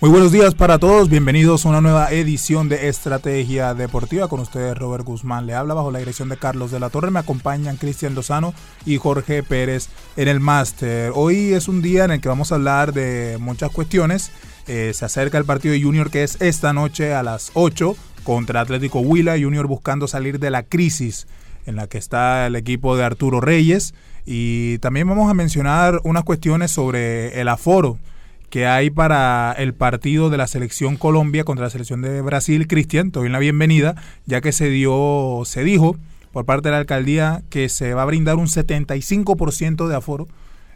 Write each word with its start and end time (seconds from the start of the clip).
Muy 0.00 0.10
buenos 0.10 0.30
días 0.30 0.54
para 0.54 0.78
todos, 0.78 1.10
bienvenidos 1.10 1.66
a 1.66 1.70
una 1.70 1.80
nueva 1.80 2.12
edición 2.12 2.68
de 2.68 2.88
Estrategia 2.88 3.74
Deportiva. 3.74 4.28
Con 4.28 4.38
ustedes 4.38 4.78
Robert 4.78 5.04
Guzmán 5.04 5.44
le 5.44 5.54
habla 5.54 5.74
bajo 5.74 5.90
la 5.90 5.98
dirección 5.98 6.28
de 6.28 6.36
Carlos 6.36 6.70
de 6.70 6.78
la 6.78 6.88
Torre. 6.88 7.10
Me 7.10 7.18
acompañan 7.18 7.78
Cristian 7.78 8.14
Lozano 8.14 8.54
y 8.86 8.96
Jorge 8.98 9.42
Pérez 9.42 9.88
en 10.16 10.28
el 10.28 10.38
máster. 10.38 11.10
Hoy 11.16 11.52
es 11.52 11.66
un 11.66 11.82
día 11.82 12.04
en 12.04 12.12
el 12.12 12.20
que 12.20 12.28
vamos 12.28 12.52
a 12.52 12.54
hablar 12.54 12.92
de 12.92 13.38
muchas 13.40 13.72
cuestiones. 13.72 14.30
Eh, 14.68 14.92
se 14.94 15.04
acerca 15.04 15.36
el 15.36 15.44
partido 15.44 15.72
de 15.72 15.82
Junior 15.82 16.12
que 16.12 16.22
es 16.22 16.40
esta 16.40 16.72
noche 16.72 17.12
a 17.12 17.24
las 17.24 17.50
8 17.54 17.96
contra 18.22 18.60
Atlético 18.60 19.00
Huila. 19.00 19.32
Junior 19.32 19.66
buscando 19.66 20.06
salir 20.06 20.38
de 20.38 20.50
la 20.50 20.62
crisis 20.62 21.26
en 21.66 21.74
la 21.74 21.88
que 21.88 21.98
está 21.98 22.46
el 22.46 22.54
equipo 22.54 22.96
de 22.96 23.02
Arturo 23.02 23.40
Reyes. 23.40 23.94
Y 24.24 24.78
también 24.78 25.08
vamos 25.08 25.28
a 25.28 25.34
mencionar 25.34 26.00
unas 26.04 26.22
cuestiones 26.22 26.70
sobre 26.70 27.40
el 27.40 27.48
aforo 27.48 27.98
que 28.50 28.66
hay 28.66 28.90
para 28.90 29.54
el 29.58 29.74
partido 29.74 30.30
de 30.30 30.38
la 30.38 30.46
selección 30.46 30.96
Colombia 30.96 31.44
contra 31.44 31.66
la 31.66 31.70
selección 31.70 32.02
de 32.02 32.20
Brasil. 32.22 32.66
Cristian, 32.66 33.10
te 33.10 33.20
doy 33.20 33.28
la 33.28 33.38
bienvenida, 33.38 33.94
ya 34.26 34.40
que 34.40 34.52
se 34.52 34.70
dio, 34.70 35.42
se 35.44 35.64
dijo 35.64 35.96
por 36.32 36.44
parte 36.44 36.68
de 36.68 36.72
la 36.72 36.78
alcaldía 36.78 37.42
que 37.50 37.68
se 37.68 37.94
va 37.94 38.02
a 38.02 38.06
brindar 38.06 38.36
un 38.36 38.46
75% 38.46 39.88
de 39.88 39.96
aforo 39.96 40.28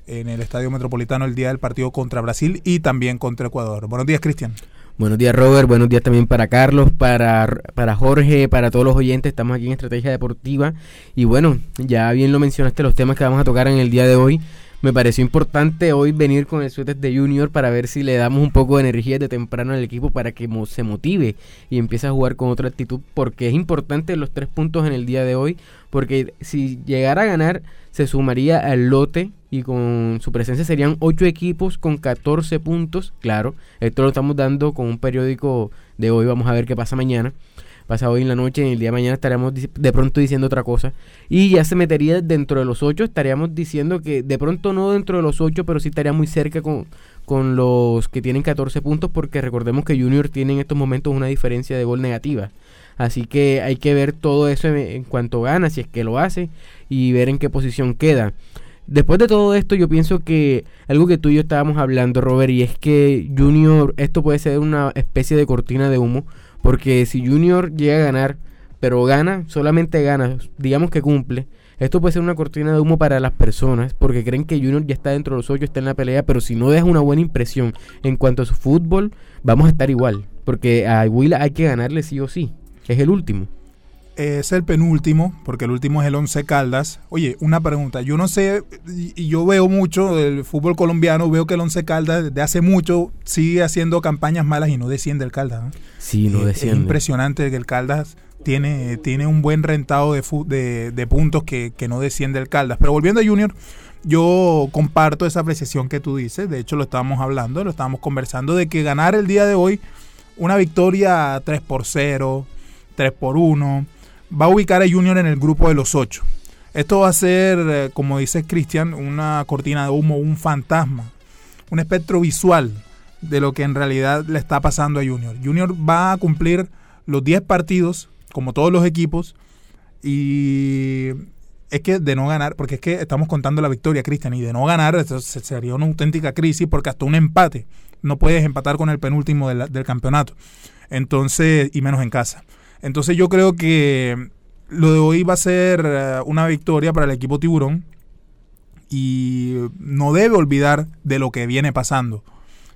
en 0.06 0.29
el 0.29 0.41
Estadio 0.41 0.70
Metropolitano 0.70 1.25
el 1.25 1.34
día 1.34 1.48
del 1.48 1.59
partido 1.59 1.91
contra 1.92 2.20
Brasil 2.20 2.61
y 2.64 2.81
también 2.81 3.19
contra 3.19 3.47
Ecuador. 3.47 3.86
Buenos 3.86 4.07
días, 4.07 4.20
Cristian. 4.20 4.55
Buenos 4.98 5.17
días, 5.17 5.34
Robert. 5.34 5.67
Buenos 5.67 5.89
días 5.89 6.03
también 6.03 6.27
para 6.27 6.48
Carlos, 6.48 6.91
para, 6.92 7.48
para 7.75 7.97
Jorge, 7.97 8.48
para 8.48 8.70
todos 8.70 8.84
los 8.84 8.95
oyentes. 8.95 9.31
Estamos 9.31 9.57
aquí 9.57 9.67
en 9.67 9.73
Estrategia 9.73 10.11
Deportiva. 10.11 10.75
Y 11.14 11.25
bueno, 11.25 11.59
ya 11.79 12.12
bien 12.12 12.31
lo 12.33 12.39
mencionaste, 12.39 12.83
los 12.83 12.95
temas 12.95 13.17
que 13.17 13.25
vamos 13.25 13.41
a 13.41 13.45
tocar 13.45 13.69
en 13.69 13.79
el 13.79 13.91
día 13.91 14.07
de 14.07 14.17
hoy 14.17 14.41
me 14.83 14.93
pareció 14.93 15.23
importante 15.23 15.93
hoy 15.93 16.11
venir 16.11 16.49
con 16.49 16.61
el 16.61 16.71
suéter 16.71 16.97
de 16.97 17.17
Junior 17.17 17.51
para 17.51 17.71
ver 17.71 17.87
si 17.87 18.03
le 18.03 18.17
damos 18.17 18.43
un 18.43 18.51
poco 18.51 18.77
de 18.77 18.89
energía 18.89 19.21
de 19.21 19.29
temprano 19.29 19.73
al 19.73 19.83
equipo 19.83 20.11
para 20.11 20.33
que 20.33 20.49
se 20.67 20.83
motive 20.83 21.37
y 21.71 21.79
empiece 21.79 22.09
a 22.09 22.11
jugar 22.11 22.35
con 22.35 22.49
otra 22.49 22.69
actitud, 22.69 23.01
porque 23.15 23.47
es 23.47 23.55
importante 23.55 24.17
los 24.17 24.33
tres 24.33 24.49
puntos 24.49 24.85
en 24.85 24.93
el 24.93 25.07
día 25.07 25.25
de 25.25 25.37
hoy, 25.37 25.57
porque 25.91 26.35
si 26.41 26.81
llegara 26.85 27.23
a 27.23 27.27
ganar, 27.27 27.63
se 27.93 28.09
sumaría 28.09 28.59
al 28.59 28.89
lote 28.89 29.31
y 29.51 29.63
con 29.63 30.19
su 30.21 30.33
presencia 30.33 30.65
serían 30.65 30.97
ocho 30.99 31.27
equipos 31.27 31.79
con 31.79 31.97
14 31.97 32.59
puntos. 32.59 33.15
Claro, 33.21 33.55
esto 33.79 34.03
lo 34.03 34.09
estamos 34.09 34.35
dando 34.35 34.73
con 34.73 34.89
un 34.89 34.99
periódico 34.99 35.71
de 35.97 36.11
hoy, 36.11 36.27
vamos 36.27 36.49
a 36.49 36.53
ver 36.53 36.67
qué 36.67 36.75
pasa 36.75 36.97
mañana 36.97 37.33
pasa 37.93 38.09
hoy 38.09 38.23
en 38.23 38.29
la 38.29 38.35
noche, 38.35 38.62
en 38.62 38.69
el 38.69 38.79
día 38.79 38.89
de 38.89 38.93
mañana 38.93 39.12
estaremos 39.12 39.53
de 39.53 39.93
pronto 39.93 40.19
diciendo 40.19 40.47
otra 40.47 40.62
cosa. 40.62 40.95
Y 41.29 41.51
ya 41.51 41.62
se 41.62 41.75
metería 41.75 42.23
dentro 42.23 42.59
de 42.59 42.65
los 42.65 42.83
ocho, 42.83 43.05
estaríamos 43.05 43.55
diciendo 43.55 44.01
que 44.01 44.23
de 44.23 44.39
pronto 44.39 44.73
no 44.73 44.93
dentro 44.93 45.19
de 45.19 45.23
los 45.23 45.43
ocho, 45.43 45.67
pero 45.67 45.79
sí 45.79 45.91
estaría 45.91 46.15
muy 46.15 46.27
cerca 46.27 46.63
con, 46.63 46.87
con 47.27 47.55
los 47.55 48.09
que 48.09 48.23
tienen 48.23 48.41
14 48.41 48.81
puntos, 48.81 49.11
porque 49.13 49.43
recordemos 49.43 49.85
que 49.85 50.01
Junior 50.01 50.31
tiene 50.31 50.55
en 50.55 50.61
estos 50.61 50.79
momentos 50.79 51.15
una 51.15 51.27
diferencia 51.27 51.77
de 51.77 51.85
gol 51.85 52.01
negativa. 52.01 52.51
Así 52.97 53.27
que 53.27 53.61
hay 53.61 53.77
que 53.77 53.92
ver 53.92 54.14
todo 54.14 54.48
eso 54.48 54.69
en, 54.69 55.05
cuanto 55.05 55.42
gana, 55.42 55.69
si 55.69 55.83
es 55.83 55.86
que 55.86 56.03
lo 56.03 56.19
hace, 56.19 56.48
y 56.89 57.13
ver 57.13 57.29
en 57.29 57.36
qué 57.36 57.51
posición 57.51 57.92
queda. 57.92 58.33
Después 58.86 59.19
de 59.19 59.29
todo 59.29 59.55
esto, 59.55 59.74
yo 59.74 59.86
pienso 59.86 60.20
que 60.20 60.64
algo 60.89 61.07
que 61.07 61.19
tú 61.19 61.29
y 61.29 61.35
yo 61.35 61.42
estábamos 61.42 61.77
hablando, 61.77 62.23
Robert, 62.23 62.51
y 62.51 62.63
es 62.63 62.79
que 62.79 63.30
Junior, 63.36 63.92
esto 63.98 64.23
puede 64.23 64.39
ser 64.39 64.61
una 64.61 64.92
especie 64.95 65.36
de 65.36 65.45
cortina 65.45 65.91
de 65.91 65.98
humo, 65.98 66.24
porque 66.62 67.05
si 67.05 67.27
Junior 67.27 67.74
llega 67.77 67.96
a 67.96 68.05
ganar, 68.06 68.39
pero 68.80 69.05
gana, 69.05 69.45
solamente 69.48 70.02
gana, 70.02 70.39
digamos 70.58 70.90
que 70.90 71.02
cumple, 71.02 71.46
esto 71.78 72.00
puede 72.00 72.12
ser 72.12 72.23
una 72.23 72.34
cortina 72.34 72.73
de 72.73 72.80
humo 72.80 72.96
para 72.96 73.20
las 73.20 73.33
personas 73.33 73.92
porque 73.95 74.24
creen 74.24 74.45
que 74.45 74.56
Junior 74.56 74.86
ya 74.86 74.95
está 74.95 75.11
dentro 75.11 75.34
de 75.34 75.40
los 75.40 75.50
ocho, 75.50 75.64
está 75.64 75.80
en 75.80 75.86
la 75.86 75.95
pelea, 75.95 76.24
pero 76.24 76.40
si 76.40 76.55
no 76.55 76.70
deja 76.70 76.84
una 76.84 77.00
buena 77.00 77.23
impresión 77.23 77.74
en 78.02 78.17
cuanto 78.17 78.42
a 78.42 78.46
su 78.46 78.55
fútbol, 78.55 79.12
vamos 79.42 79.67
a 79.67 79.70
estar 79.70 79.90
igual. 79.90 80.27
Porque 80.45 80.86
a 80.86 81.05
Huila 81.08 81.42
hay 81.42 81.50
que 81.50 81.64
ganarle 81.64 82.02
sí 82.02 82.20
o 82.20 82.28
sí. 82.28 82.52
Es 82.89 82.98
el 82.98 83.11
último 83.11 83.48
es 84.17 84.52
el 84.52 84.64
penúltimo, 84.64 85.34
porque 85.45 85.64
el 85.64 85.70
último 85.70 86.02
es 86.02 86.08
el 86.08 86.14
Once 86.14 86.45
Caldas. 86.45 87.00
Oye, 87.08 87.36
una 87.40 87.61
pregunta. 87.61 88.02
Yo 88.02 88.17
no 88.17 88.28
sé, 88.28 88.62
y 88.86 89.28
yo 89.28 89.46
veo 89.46 89.68
mucho 89.68 90.14
del 90.14 90.45
fútbol 90.45 90.77
colombiano, 90.77 91.30
veo 91.30 91.46
que 91.46 91.55
el 91.55 91.61
Once 91.61 91.84
Caldas 91.84 92.24
desde 92.24 92.42
hace 92.42 92.61
mucho 92.61 93.12
sigue 93.24 93.62
haciendo 93.62 94.00
campañas 94.00 94.45
malas 94.45 94.68
y 94.68 94.77
no 94.77 94.89
desciende 94.89 95.24
el 95.24 95.33
Caldas. 95.33 95.74
Sí, 95.98 96.28
no 96.28 96.45
desciende. 96.45 96.77
Es 96.77 96.83
impresionante 96.83 97.50
que 97.50 97.56
el 97.56 97.67
Caldas 97.67 98.17
tiene, 98.42 98.96
tiene 98.98 99.27
un 99.27 99.40
buen 99.40 99.62
rentado 99.62 100.14
de, 100.14 100.92
de, 100.92 101.06
puntos 101.06 101.44
que, 101.44 101.73
que, 101.77 101.89
no 101.89 102.00
desciende 102.00 102.39
el 102.39 102.48
Caldas. 102.48 102.79
Pero 102.79 102.92
volviendo 102.92 103.20
a 103.20 103.24
Junior, 103.24 103.55
yo 104.05 104.68
comparto 104.73 105.27
esa 105.27 105.40
apreciación 105.40 105.89
que 105.89 106.00
tú 106.00 106.17
dices. 106.17 106.50
De 106.50 106.58
hecho, 106.58 106.77
lo 106.77 106.84
estábamos 106.84 107.20
hablando, 107.20 107.64
lo 107.64 107.70
estábamos 107.70 108.00
conversando, 108.00 108.56
de 108.56 108.68
que 108.68 108.83
ganar 108.83 109.14
el 109.14 109.27
día 109.27 109.46
de 109.46 109.55
hoy 109.55 109.80
una 110.36 110.56
victoria 110.56 111.40
3 111.44 111.61
por 111.61 111.84
0, 111.84 112.46
3 112.96 113.12
por 113.12 113.36
1 113.36 113.86
va 114.33 114.47
a 114.47 114.48
ubicar 114.48 114.83
a 114.83 114.91
Junior 114.91 115.19
en 115.19 115.27
el 115.27 115.37
grupo 115.37 115.69
de 115.69 115.75
los 115.75 115.95
ocho. 115.95 116.23
Esto 116.75 117.01
va 117.01 117.09
a 117.09 117.13
ser, 117.13 117.59
eh, 117.61 117.91
como 117.93 118.19
dice 118.19 118.45
Cristian, 118.45 118.95
una 118.95 119.45
cortina 119.47 119.85
de 119.85 119.91
humo, 119.91 120.17
un 120.17 120.37
fantasma, 120.37 121.11
un 121.70 121.79
espectro 121.79 122.20
visual 122.20 122.73
de 123.21 123.41
lo 123.41 123.53
que 123.53 123.63
en 123.63 123.75
realidad 123.75 124.25
le 124.27 124.39
está 124.39 124.61
pasando 124.61 125.01
a 125.01 125.05
Junior. 125.05 125.37
Junior 125.42 125.75
va 125.75 126.13
a 126.13 126.17
cumplir 126.17 126.69
los 127.07 127.23
10 127.23 127.42
partidos, 127.42 128.09
como 128.32 128.53
todos 128.53 128.73
los 128.73 128.87
equipos, 128.87 129.35
y 130.03 131.11
es 131.71 131.81
que 131.82 131.99
de 131.99 132.17
no 132.17 132.26
ganar, 132.26 132.56
porque 132.56 132.76
es 132.76 132.81
que 132.81 132.94
estamos 132.94 133.29
contando 133.29 133.61
la 133.62 133.69
victoria, 133.69 134.03
Cristian, 134.03 134.35
y 134.35 134.41
de 134.41 134.53
no 134.53 134.65
ganar 134.65 135.03
sería 135.05 135.75
una 135.75 135.87
auténtica 135.87 136.32
crisis, 136.32 136.67
porque 136.69 136.91
hasta 136.91 137.05
un 137.05 137.15
empate 137.15 137.67
no 138.00 138.19
puedes 138.19 138.44
empatar 138.44 138.76
con 138.76 138.88
el 138.88 138.99
penúltimo 138.99 139.49
del 139.49 139.85
campeonato. 139.85 140.35
Entonces, 140.91 141.71
y 141.73 141.82
menos 141.82 142.03
en 142.03 142.11
casa. 142.11 142.44
Entonces 142.82 143.17
yo 143.17 143.29
creo 143.29 143.55
que 143.55 144.29
lo 144.69 144.93
de 144.93 144.99
hoy 144.99 145.23
va 145.23 145.35
a 145.35 145.38
ser 145.38 145.82
eh, 145.85 146.20
una 146.26 146.47
victoria 146.47 146.93
para 146.93 147.06
el 147.06 147.12
equipo 147.12 147.38
tiburón 147.38 147.85
y 148.91 149.56
no 149.79 150.12
debe 150.12 150.37
olvidar 150.37 150.87
de 151.05 151.19
lo 151.19 151.31
que 151.31 151.47
viene 151.47 151.73
pasando. 151.73 152.23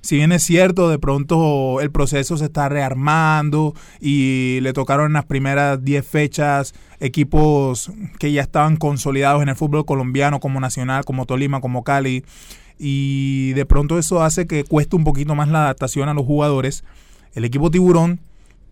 Si 0.06 0.14
bien 0.14 0.30
es 0.30 0.44
cierto, 0.44 0.88
de 0.88 1.00
pronto 1.00 1.80
el 1.80 1.90
proceso 1.90 2.36
se 2.36 2.44
está 2.44 2.68
rearmando 2.68 3.74
y 4.00 4.60
le 4.60 4.72
tocaron 4.72 5.06
en 5.06 5.12
las 5.14 5.24
primeras 5.24 5.82
10 5.82 6.06
fechas 6.06 6.74
equipos 7.00 7.90
que 8.20 8.30
ya 8.30 8.42
estaban 8.42 8.76
consolidados 8.76 9.42
en 9.42 9.48
el 9.48 9.56
fútbol 9.56 9.84
colombiano 9.84 10.38
como 10.38 10.60
Nacional, 10.60 11.04
como 11.04 11.26
Tolima, 11.26 11.60
como 11.60 11.82
Cali. 11.82 12.24
Y 12.78 13.52
de 13.54 13.66
pronto 13.66 13.98
eso 13.98 14.22
hace 14.22 14.46
que 14.46 14.62
cueste 14.62 14.94
un 14.94 15.02
poquito 15.02 15.34
más 15.34 15.48
la 15.48 15.64
adaptación 15.64 16.08
a 16.08 16.14
los 16.14 16.24
jugadores. 16.24 16.84
El 17.34 17.44
equipo 17.44 17.72
tiburón 17.72 18.20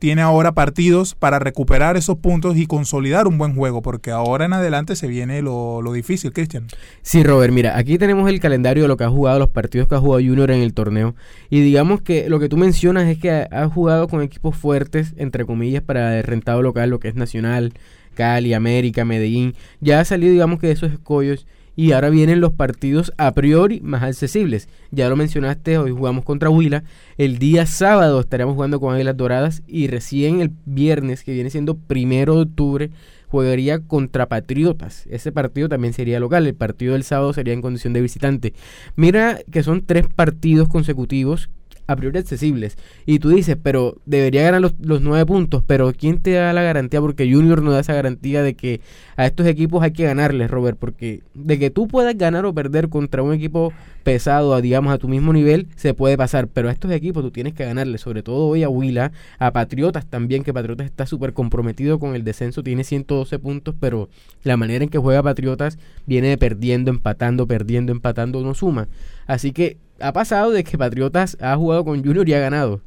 tiene 0.04 0.20
ahora 0.20 0.52
partidos 0.52 1.14
para 1.14 1.38
recuperar 1.38 1.96
esos 1.96 2.18
puntos 2.18 2.58
y 2.58 2.66
consolidar 2.66 3.26
un 3.26 3.38
buen 3.38 3.54
juego, 3.54 3.80
porque 3.80 4.10
ahora 4.10 4.44
en 4.44 4.52
adelante 4.52 4.96
se 4.96 5.06
viene 5.06 5.40
lo, 5.40 5.80
difícil, 5.94 6.30
Cristian. 6.30 6.66
Sí, 7.00 7.22
Robert, 7.22 7.54
mira, 7.54 7.78
aquí 7.78 7.96
tenemos 7.96 8.28
el 8.28 8.38
calendario 8.38 8.82
de 8.82 8.88
lo 8.88 8.98
que 8.98 9.04
ha 9.04 9.08
jugado, 9.08 9.38
los 9.38 9.48
partidos 9.48 9.88
que 9.88 9.94
ha 9.94 10.00
jugado 10.00 10.22
Junior 10.22 10.50
en 10.50 10.60
el 10.60 10.74
torneo, 10.74 11.14
y 11.48 11.62
digamos 11.62 12.02
que 12.02 12.28
lo 12.28 12.38
que 12.38 12.50
tú 12.50 12.58
mencionas 12.58 13.08
es 13.08 13.16
que 13.16 13.30
ha, 13.50 13.66
jugado 13.70 14.06
con 14.08 14.20
equipos 14.20 14.54
fuertes, 14.54 15.14
entre 15.16 15.46
comillas, 15.46 15.82
para 15.82 16.18
el 16.18 16.22
rentado 16.22 16.60
local, 16.60 16.90
lo 16.90 17.00
que 17.00 17.08
es 17.08 17.14
Nacional, 17.14 17.72
Cali, 18.12 18.52
América, 18.52 19.06
Medellín, 19.06 19.54
ya 19.80 20.00
ha 20.00 20.04
salido, 20.04 20.32
digamos 20.32 20.60
que 20.60 20.66
de 20.66 20.74
esos 20.74 20.92
escollos 20.92 21.46
y 21.76 21.92
ahora 21.92 22.10
vienen 22.10 22.40
los 22.40 22.52
partidos 22.52 23.12
a 23.16 23.32
priori 23.32 23.80
más 23.80 24.02
accesibles. 24.02 24.68
Ya 24.90 25.08
lo 25.08 25.16
mencionaste, 25.16 25.78
hoy 25.78 25.90
jugamos 25.90 26.24
contra 26.24 26.50
Huila. 26.50 26.84
El 27.18 27.38
día 27.38 27.66
sábado 27.66 28.20
estaremos 28.20 28.54
jugando 28.54 28.80
con 28.80 28.94
Águilas 28.94 29.16
Doradas 29.16 29.62
y 29.66 29.88
recién 29.88 30.40
el 30.40 30.50
viernes, 30.64 31.24
que 31.24 31.32
viene 31.32 31.50
siendo 31.50 31.76
primero 31.76 32.36
de 32.36 32.42
octubre, 32.42 32.90
jugaría 33.28 33.80
contra 33.80 34.28
Patriotas. 34.28 35.06
Ese 35.10 35.32
partido 35.32 35.68
también 35.68 35.92
sería 35.92 36.20
local. 36.20 36.46
El 36.46 36.54
partido 36.54 36.92
del 36.92 37.02
sábado 37.02 37.32
sería 37.32 37.52
en 37.52 37.62
condición 37.62 37.92
de 37.92 38.00
visitante. 38.00 38.54
Mira 38.94 39.40
que 39.50 39.62
son 39.62 39.84
tres 39.84 40.06
partidos 40.06 40.68
consecutivos 40.68 41.50
a 41.86 41.96
priori 41.96 42.18
accesibles. 42.18 42.76
Y 43.06 43.18
tú 43.18 43.30
dices, 43.30 43.56
pero 43.62 43.96
debería 44.06 44.42
ganar 44.42 44.60
los, 44.60 44.74
los 44.80 45.00
nueve 45.02 45.26
puntos, 45.26 45.62
pero 45.66 45.92
¿quién 45.92 46.20
te 46.20 46.32
da 46.32 46.52
la 46.52 46.62
garantía? 46.62 47.00
Porque 47.00 47.30
Junior 47.30 47.62
no 47.62 47.72
da 47.72 47.80
esa 47.80 47.94
garantía 47.94 48.42
de 48.42 48.54
que 48.54 48.80
a 49.16 49.26
estos 49.26 49.46
equipos 49.46 49.82
hay 49.82 49.92
que 49.92 50.04
ganarles, 50.04 50.50
Robert, 50.50 50.78
porque 50.78 51.22
de 51.34 51.58
que 51.58 51.70
tú 51.70 51.88
puedas 51.88 52.16
ganar 52.16 52.46
o 52.46 52.54
perder 52.54 52.88
contra 52.88 53.22
un 53.22 53.32
equipo 53.32 53.72
pesado, 54.02 54.60
digamos, 54.60 54.92
a 54.92 54.98
tu 54.98 55.08
mismo 55.08 55.32
nivel, 55.32 55.68
se 55.76 55.94
puede 55.94 56.16
pasar, 56.16 56.48
pero 56.48 56.68
a 56.68 56.72
estos 56.72 56.90
equipos 56.92 57.22
tú 57.22 57.30
tienes 57.30 57.54
que 57.54 57.64
ganarles, 57.64 58.02
sobre 58.02 58.22
todo 58.22 58.46
hoy 58.46 58.62
a 58.62 58.68
Huila, 58.68 59.12
a 59.38 59.52
Patriotas 59.52 60.06
también, 60.06 60.44
que 60.44 60.52
Patriotas 60.52 60.86
está 60.86 61.06
súper 61.06 61.32
comprometido 61.32 61.98
con 61.98 62.14
el 62.14 62.24
descenso, 62.24 62.62
tiene 62.62 62.84
112 62.84 63.38
puntos, 63.38 63.74
pero 63.78 64.08
la 64.42 64.56
manera 64.56 64.84
en 64.84 64.90
que 64.90 64.98
juega 64.98 65.22
Patriotas 65.22 65.78
viene 66.06 66.36
perdiendo, 66.36 66.90
empatando, 66.90 67.46
perdiendo, 67.46 67.92
empatando, 67.92 68.42
no 68.42 68.54
suma. 68.54 68.88
Así 69.26 69.52
que 69.52 69.78
ha 70.00 70.12
pasado 70.12 70.50
de 70.50 70.64
que 70.64 70.78
Patriotas 70.78 71.36
ha 71.40 71.56
jugado 71.56 71.84
con 71.84 72.04
Junior 72.04 72.28
y 72.28 72.34
ha 72.34 72.40
ganado. 72.40 72.80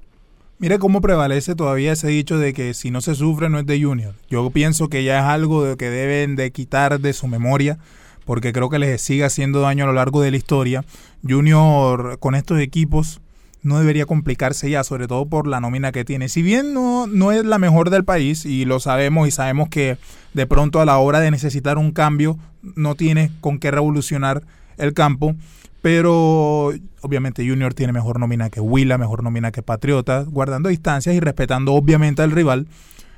Mire 0.60 0.80
cómo 0.80 1.02
prevalece 1.02 1.54
todavía 1.54 1.92
ese 1.92 2.08
dicho 2.08 2.40
de 2.40 2.54
que 2.54 2.74
si 2.74 2.90
no 2.90 3.02
se 3.02 3.14
sufre 3.14 3.50
no 3.50 3.60
es 3.60 3.66
de 3.66 3.82
Junior. 3.82 4.16
Yo 4.30 4.50
pienso 4.50 4.90
que 4.90 5.04
ya 5.04 5.20
es 5.20 5.26
algo 5.26 5.64
de 5.64 5.78
que 5.78 5.90
deben 5.90 6.36
de 6.36 6.52
quitar 6.52 7.00
de 7.00 7.14
su 7.14 7.28
memoria 7.28 7.78
porque 8.26 8.52
creo 8.52 8.70
que 8.70 8.78
les 8.78 9.02
sigue 9.02 9.24
haciendo 9.24 9.62
daño 9.62 9.86
a 9.86 9.88
lo 9.88 9.94
largo 9.94 10.22
de 10.22 10.32
la 10.32 10.38
historia. 10.38 10.84
Junior 11.28 12.20
con 12.20 12.36
estos 12.36 12.60
equipos 12.60 13.22
no 13.64 13.80
debería 13.80 14.06
complicarse 14.06 14.70
ya, 14.70 14.84
sobre 14.84 15.08
todo 15.08 15.28
por 15.28 15.48
la 15.48 15.62
nómina 15.62 15.92
que 15.92 16.06
tiene. 16.06 16.28
Si 16.28 16.42
bien 16.42 16.74
no, 16.74 17.08
no 17.08 17.32
es 17.32 17.46
la 17.46 17.58
mejor 17.58 17.90
del 17.90 18.04
país, 18.04 18.46
y 18.46 18.66
lo 18.66 18.80
sabemos, 18.80 19.28
y 19.28 19.32
sabemos 19.32 19.70
que 19.70 19.98
de 20.34 20.46
pronto 20.46 20.82
a 20.82 20.86
la 20.86 20.98
hora 20.98 21.20
de 21.20 21.32
necesitar 21.32 21.78
un 21.78 21.92
cambio 21.92 22.38
no 22.62 22.96
tiene 22.96 23.32
con 23.40 23.60
qué 23.60 23.72
revolucionar 23.72 24.44
el 24.78 24.94
campo, 24.94 25.36
pero 25.82 26.72
obviamente 27.02 27.48
Junior 27.48 27.74
tiene 27.74 27.94
mejor 27.94 28.20
nómina 28.20 28.50
que 28.50 28.60
Huila, 28.60 28.98
mejor 28.98 29.24
nómina 29.24 29.52
que 29.52 29.62
Patriota, 29.62 30.24
guardando 30.24 30.70
distancias 30.70 31.16
y 31.16 31.20
respetando 31.20 31.74
obviamente 31.74 32.22
al 32.22 32.32
rival. 32.32 32.68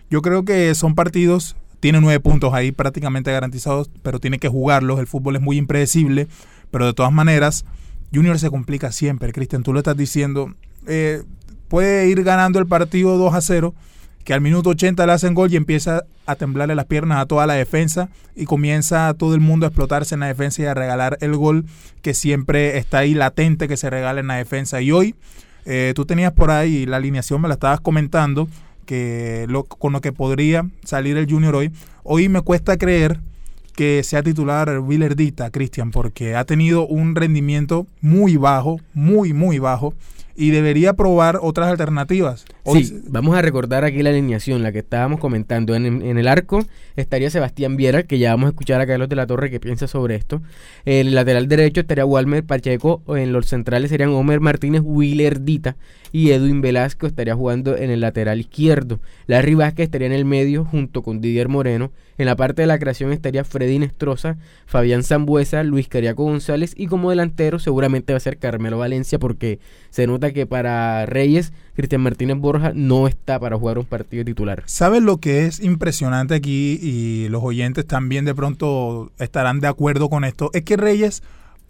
Yo 0.09 0.21
creo 0.21 0.44
que 0.44 0.73
son 0.75 0.95
partidos 0.95 1.56
tiene 1.79 2.01
nueve 2.01 2.19
puntos 2.19 2.53
ahí 2.53 2.71
prácticamente 2.71 3.31
garantizados, 3.31 3.89
pero 4.03 4.19
tiene 4.19 4.39
que 4.39 4.50
jugarlos. 4.50 5.00
El 5.00 5.07
fútbol 5.07 5.35
es 5.35 5.41
muy 5.41 5.57
impredecible, 5.57 6.27
pero 6.71 6.85
de 6.85 6.94
todas 6.94 7.11
maneras, 7.11 7.65
Junior 8.13 8.38
se 8.38 8.50
complica 8.50 8.91
siempre. 8.91 9.31
Cristian, 9.31 9.63
tú 9.63 9.73
lo 9.73 9.79
estás 9.79 9.95
diciendo. 9.95 10.53
Eh, 10.88 11.23
puede 11.67 12.09
ir 12.09 12.23
ganando 12.23 12.59
el 12.59 12.67
partido 12.67 13.17
2 13.17 13.33
a 13.33 13.41
0, 13.41 13.73
que 14.29 14.35
al 14.35 14.41
minuto 14.41 14.69
80 14.69 15.07
le 15.07 15.11
hacen 15.11 15.33
gol 15.33 15.51
y 15.51 15.55
empieza 15.55 16.03
a 16.27 16.35
temblarle 16.35 16.75
las 16.75 16.85
piernas 16.85 17.19
a 17.19 17.25
toda 17.25 17.47
la 17.47 17.55
defensa 17.55 18.09
y 18.35 18.45
comienza 18.45 19.11
todo 19.15 19.33
el 19.33 19.39
mundo 19.39 19.65
a 19.65 19.69
explotarse 19.69 20.13
en 20.13 20.19
la 20.19 20.27
defensa 20.27 20.61
y 20.61 20.65
a 20.65 20.75
regalar 20.75 21.17
el 21.21 21.35
gol 21.35 21.65
que 22.03 22.13
siempre 22.13 22.77
está 22.77 22.99
ahí 22.99 23.15
latente 23.15 23.67
que 23.67 23.75
se 23.75 23.89
regala 23.89 24.19
en 24.19 24.27
la 24.27 24.35
defensa. 24.35 24.81
Y 24.81 24.91
hoy 24.91 25.15
eh, 25.65 25.93
tú 25.95 26.05
tenías 26.05 26.31
por 26.31 26.51
ahí 26.51 26.85
la 26.85 26.97
alineación, 26.97 27.41
me 27.41 27.47
la 27.47 27.55
estabas 27.55 27.79
comentando 27.79 28.47
que 28.85 29.47
lo, 29.49 29.63
con 29.63 29.93
lo 29.93 29.99
que 29.99 30.11
podría 30.11 30.63
salir 30.83 31.17
el 31.17 31.27
Junior 31.27 31.55
hoy. 31.55 31.71
Hoy 32.03 32.29
me 32.29 32.41
cuesta 32.41 32.77
creer 32.77 33.19
que 33.75 34.03
sea 34.03 34.21
titular 34.21 34.79
Willerdita, 34.79 35.49
Cristian, 35.49 35.89
porque 35.89 36.35
ha 36.35 36.45
tenido 36.45 36.85
un 36.85 37.15
rendimiento 37.15 37.87
muy 37.99 38.37
bajo, 38.37 38.79
muy, 38.93 39.33
muy 39.33 39.57
bajo 39.57 39.95
y 40.39 40.51
debería 40.51 40.94
probar 40.94 41.38
otras 41.41 41.68
alternativas. 41.68 42.45
sí, 42.74 43.01
vamos 43.09 43.36
a 43.36 43.41
recordar 43.41 43.83
aquí 43.83 44.01
la 44.01 44.12
alineación, 44.12 44.63
la 44.63 44.71
que 44.71 44.80
estábamos 44.80 45.19
comentando. 45.19 45.75
En, 45.75 46.01
el 46.01 46.27
arco 46.30 46.65
estaría 46.95 47.30
Sebastián 47.30 47.75
Viera, 47.75 48.03
que 48.03 48.19
ya 48.19 48.31
vamos 48.31 48.45
a 48.47 48.50
escuchar 48.51 48.80
a 48.80 48.88
Carlos 48.88 49.09
de 49.09 49.18
la 49.18 49.27
Torre 49.27 49.51
que 49.51 49.59
piensa 49.59 49.88
sobre 49.88 50.15
esto. 50.15 50.41
En 50.86 51.07
el 51.07 51.15
lateral 51.15 51.50
derecho 51.50 51.81
estaría 51.81 52.06
Walmer 52.06 52.45
Pacheco, 52.45 53.01
en 53.18 53.33
los 53.33 53.47
centrales 53.47 53.89
serían 53.89 54.12
Homer 54.12 54.39
Martínez, 54.39 54.81
Willerdita 54.81 55.75
y 56.13 56.31
Edwin 56.31 56.62
Velasco 56.62 57.06
estaría 57.06 57.36
jugando 57.36 57.75
en 57.75 57.89
el 57.89 58.00
lateral 58.00 58.39
izquierdo. 58.39 59.01
Larry 59.27 59.56
Vázquez 59.56 59.88
estaría 59.88 60.07
en 60.07 60.13
el 60.13 60.24
medio 60.24 60.63
junto 60.63 61.03
con 61.03 61.19
Didier 61.19 61.50
Moreno. 61.50 61.91
En 62.19 62.25
la 62.25 62.36
parte 62.36 62.63
de 62.63 62.68
la 62.68 62.77
creación 62.77 63.13
estaría 63.13 63.45
Freddy 63.45 63.80
Nestroza, 63.80 64.36
Fabián 64.66 65.04
Zambuesa, 65.04 65.63
Luis 65.63 65.88
Cariaco 65.88 66.25
González 66.25 66.74
y 66.75 66.88
como 66.88 67.12
delantero 67.12 67.60
seguramente 67.60 68.12
va 68.12 68.18
a 68.18 68.19
ser 68.19 68.38
Carmelo 68.39 68.77
Valencia 68.77 69.18
porque 69.19 69.60
se 69.89 70.06
nota 70.06 70.33
que 70.33 70.45
para 70.45 71.06
Reyes, 71.06 71.54
Cristian 71.75 72.01
Martínez 72.01 72.36
Borja 72.36 72.74
no 72.75 73.07
está 73.07 73.39
para 73.39 73.57
jugar 73.57 73.80
un 73.80 73.86
partido 73.86 74.25
titular. 74.25 74.63
¿Sabes 74.66 75.01
lo 75.01 75.16
que 75.21 75.45
es 75.45 75.62
impresionante 75.62 76.36
aquí 76.36 76.77
y 76.81 77.30
los 77.30 77.42
oyentes 77.42 77.88
también 77.88 78.25
de 78.25 78.36
pronto 78.36 79.13
estarán 79.18 79.62
de 79.62 79.68
acuerdo 79.68 80.10
con 80.10 80.25
esto? 80.25 80.50
Es 80.54 80.63
que 80.63 80.75
Reyes 80.75 81.24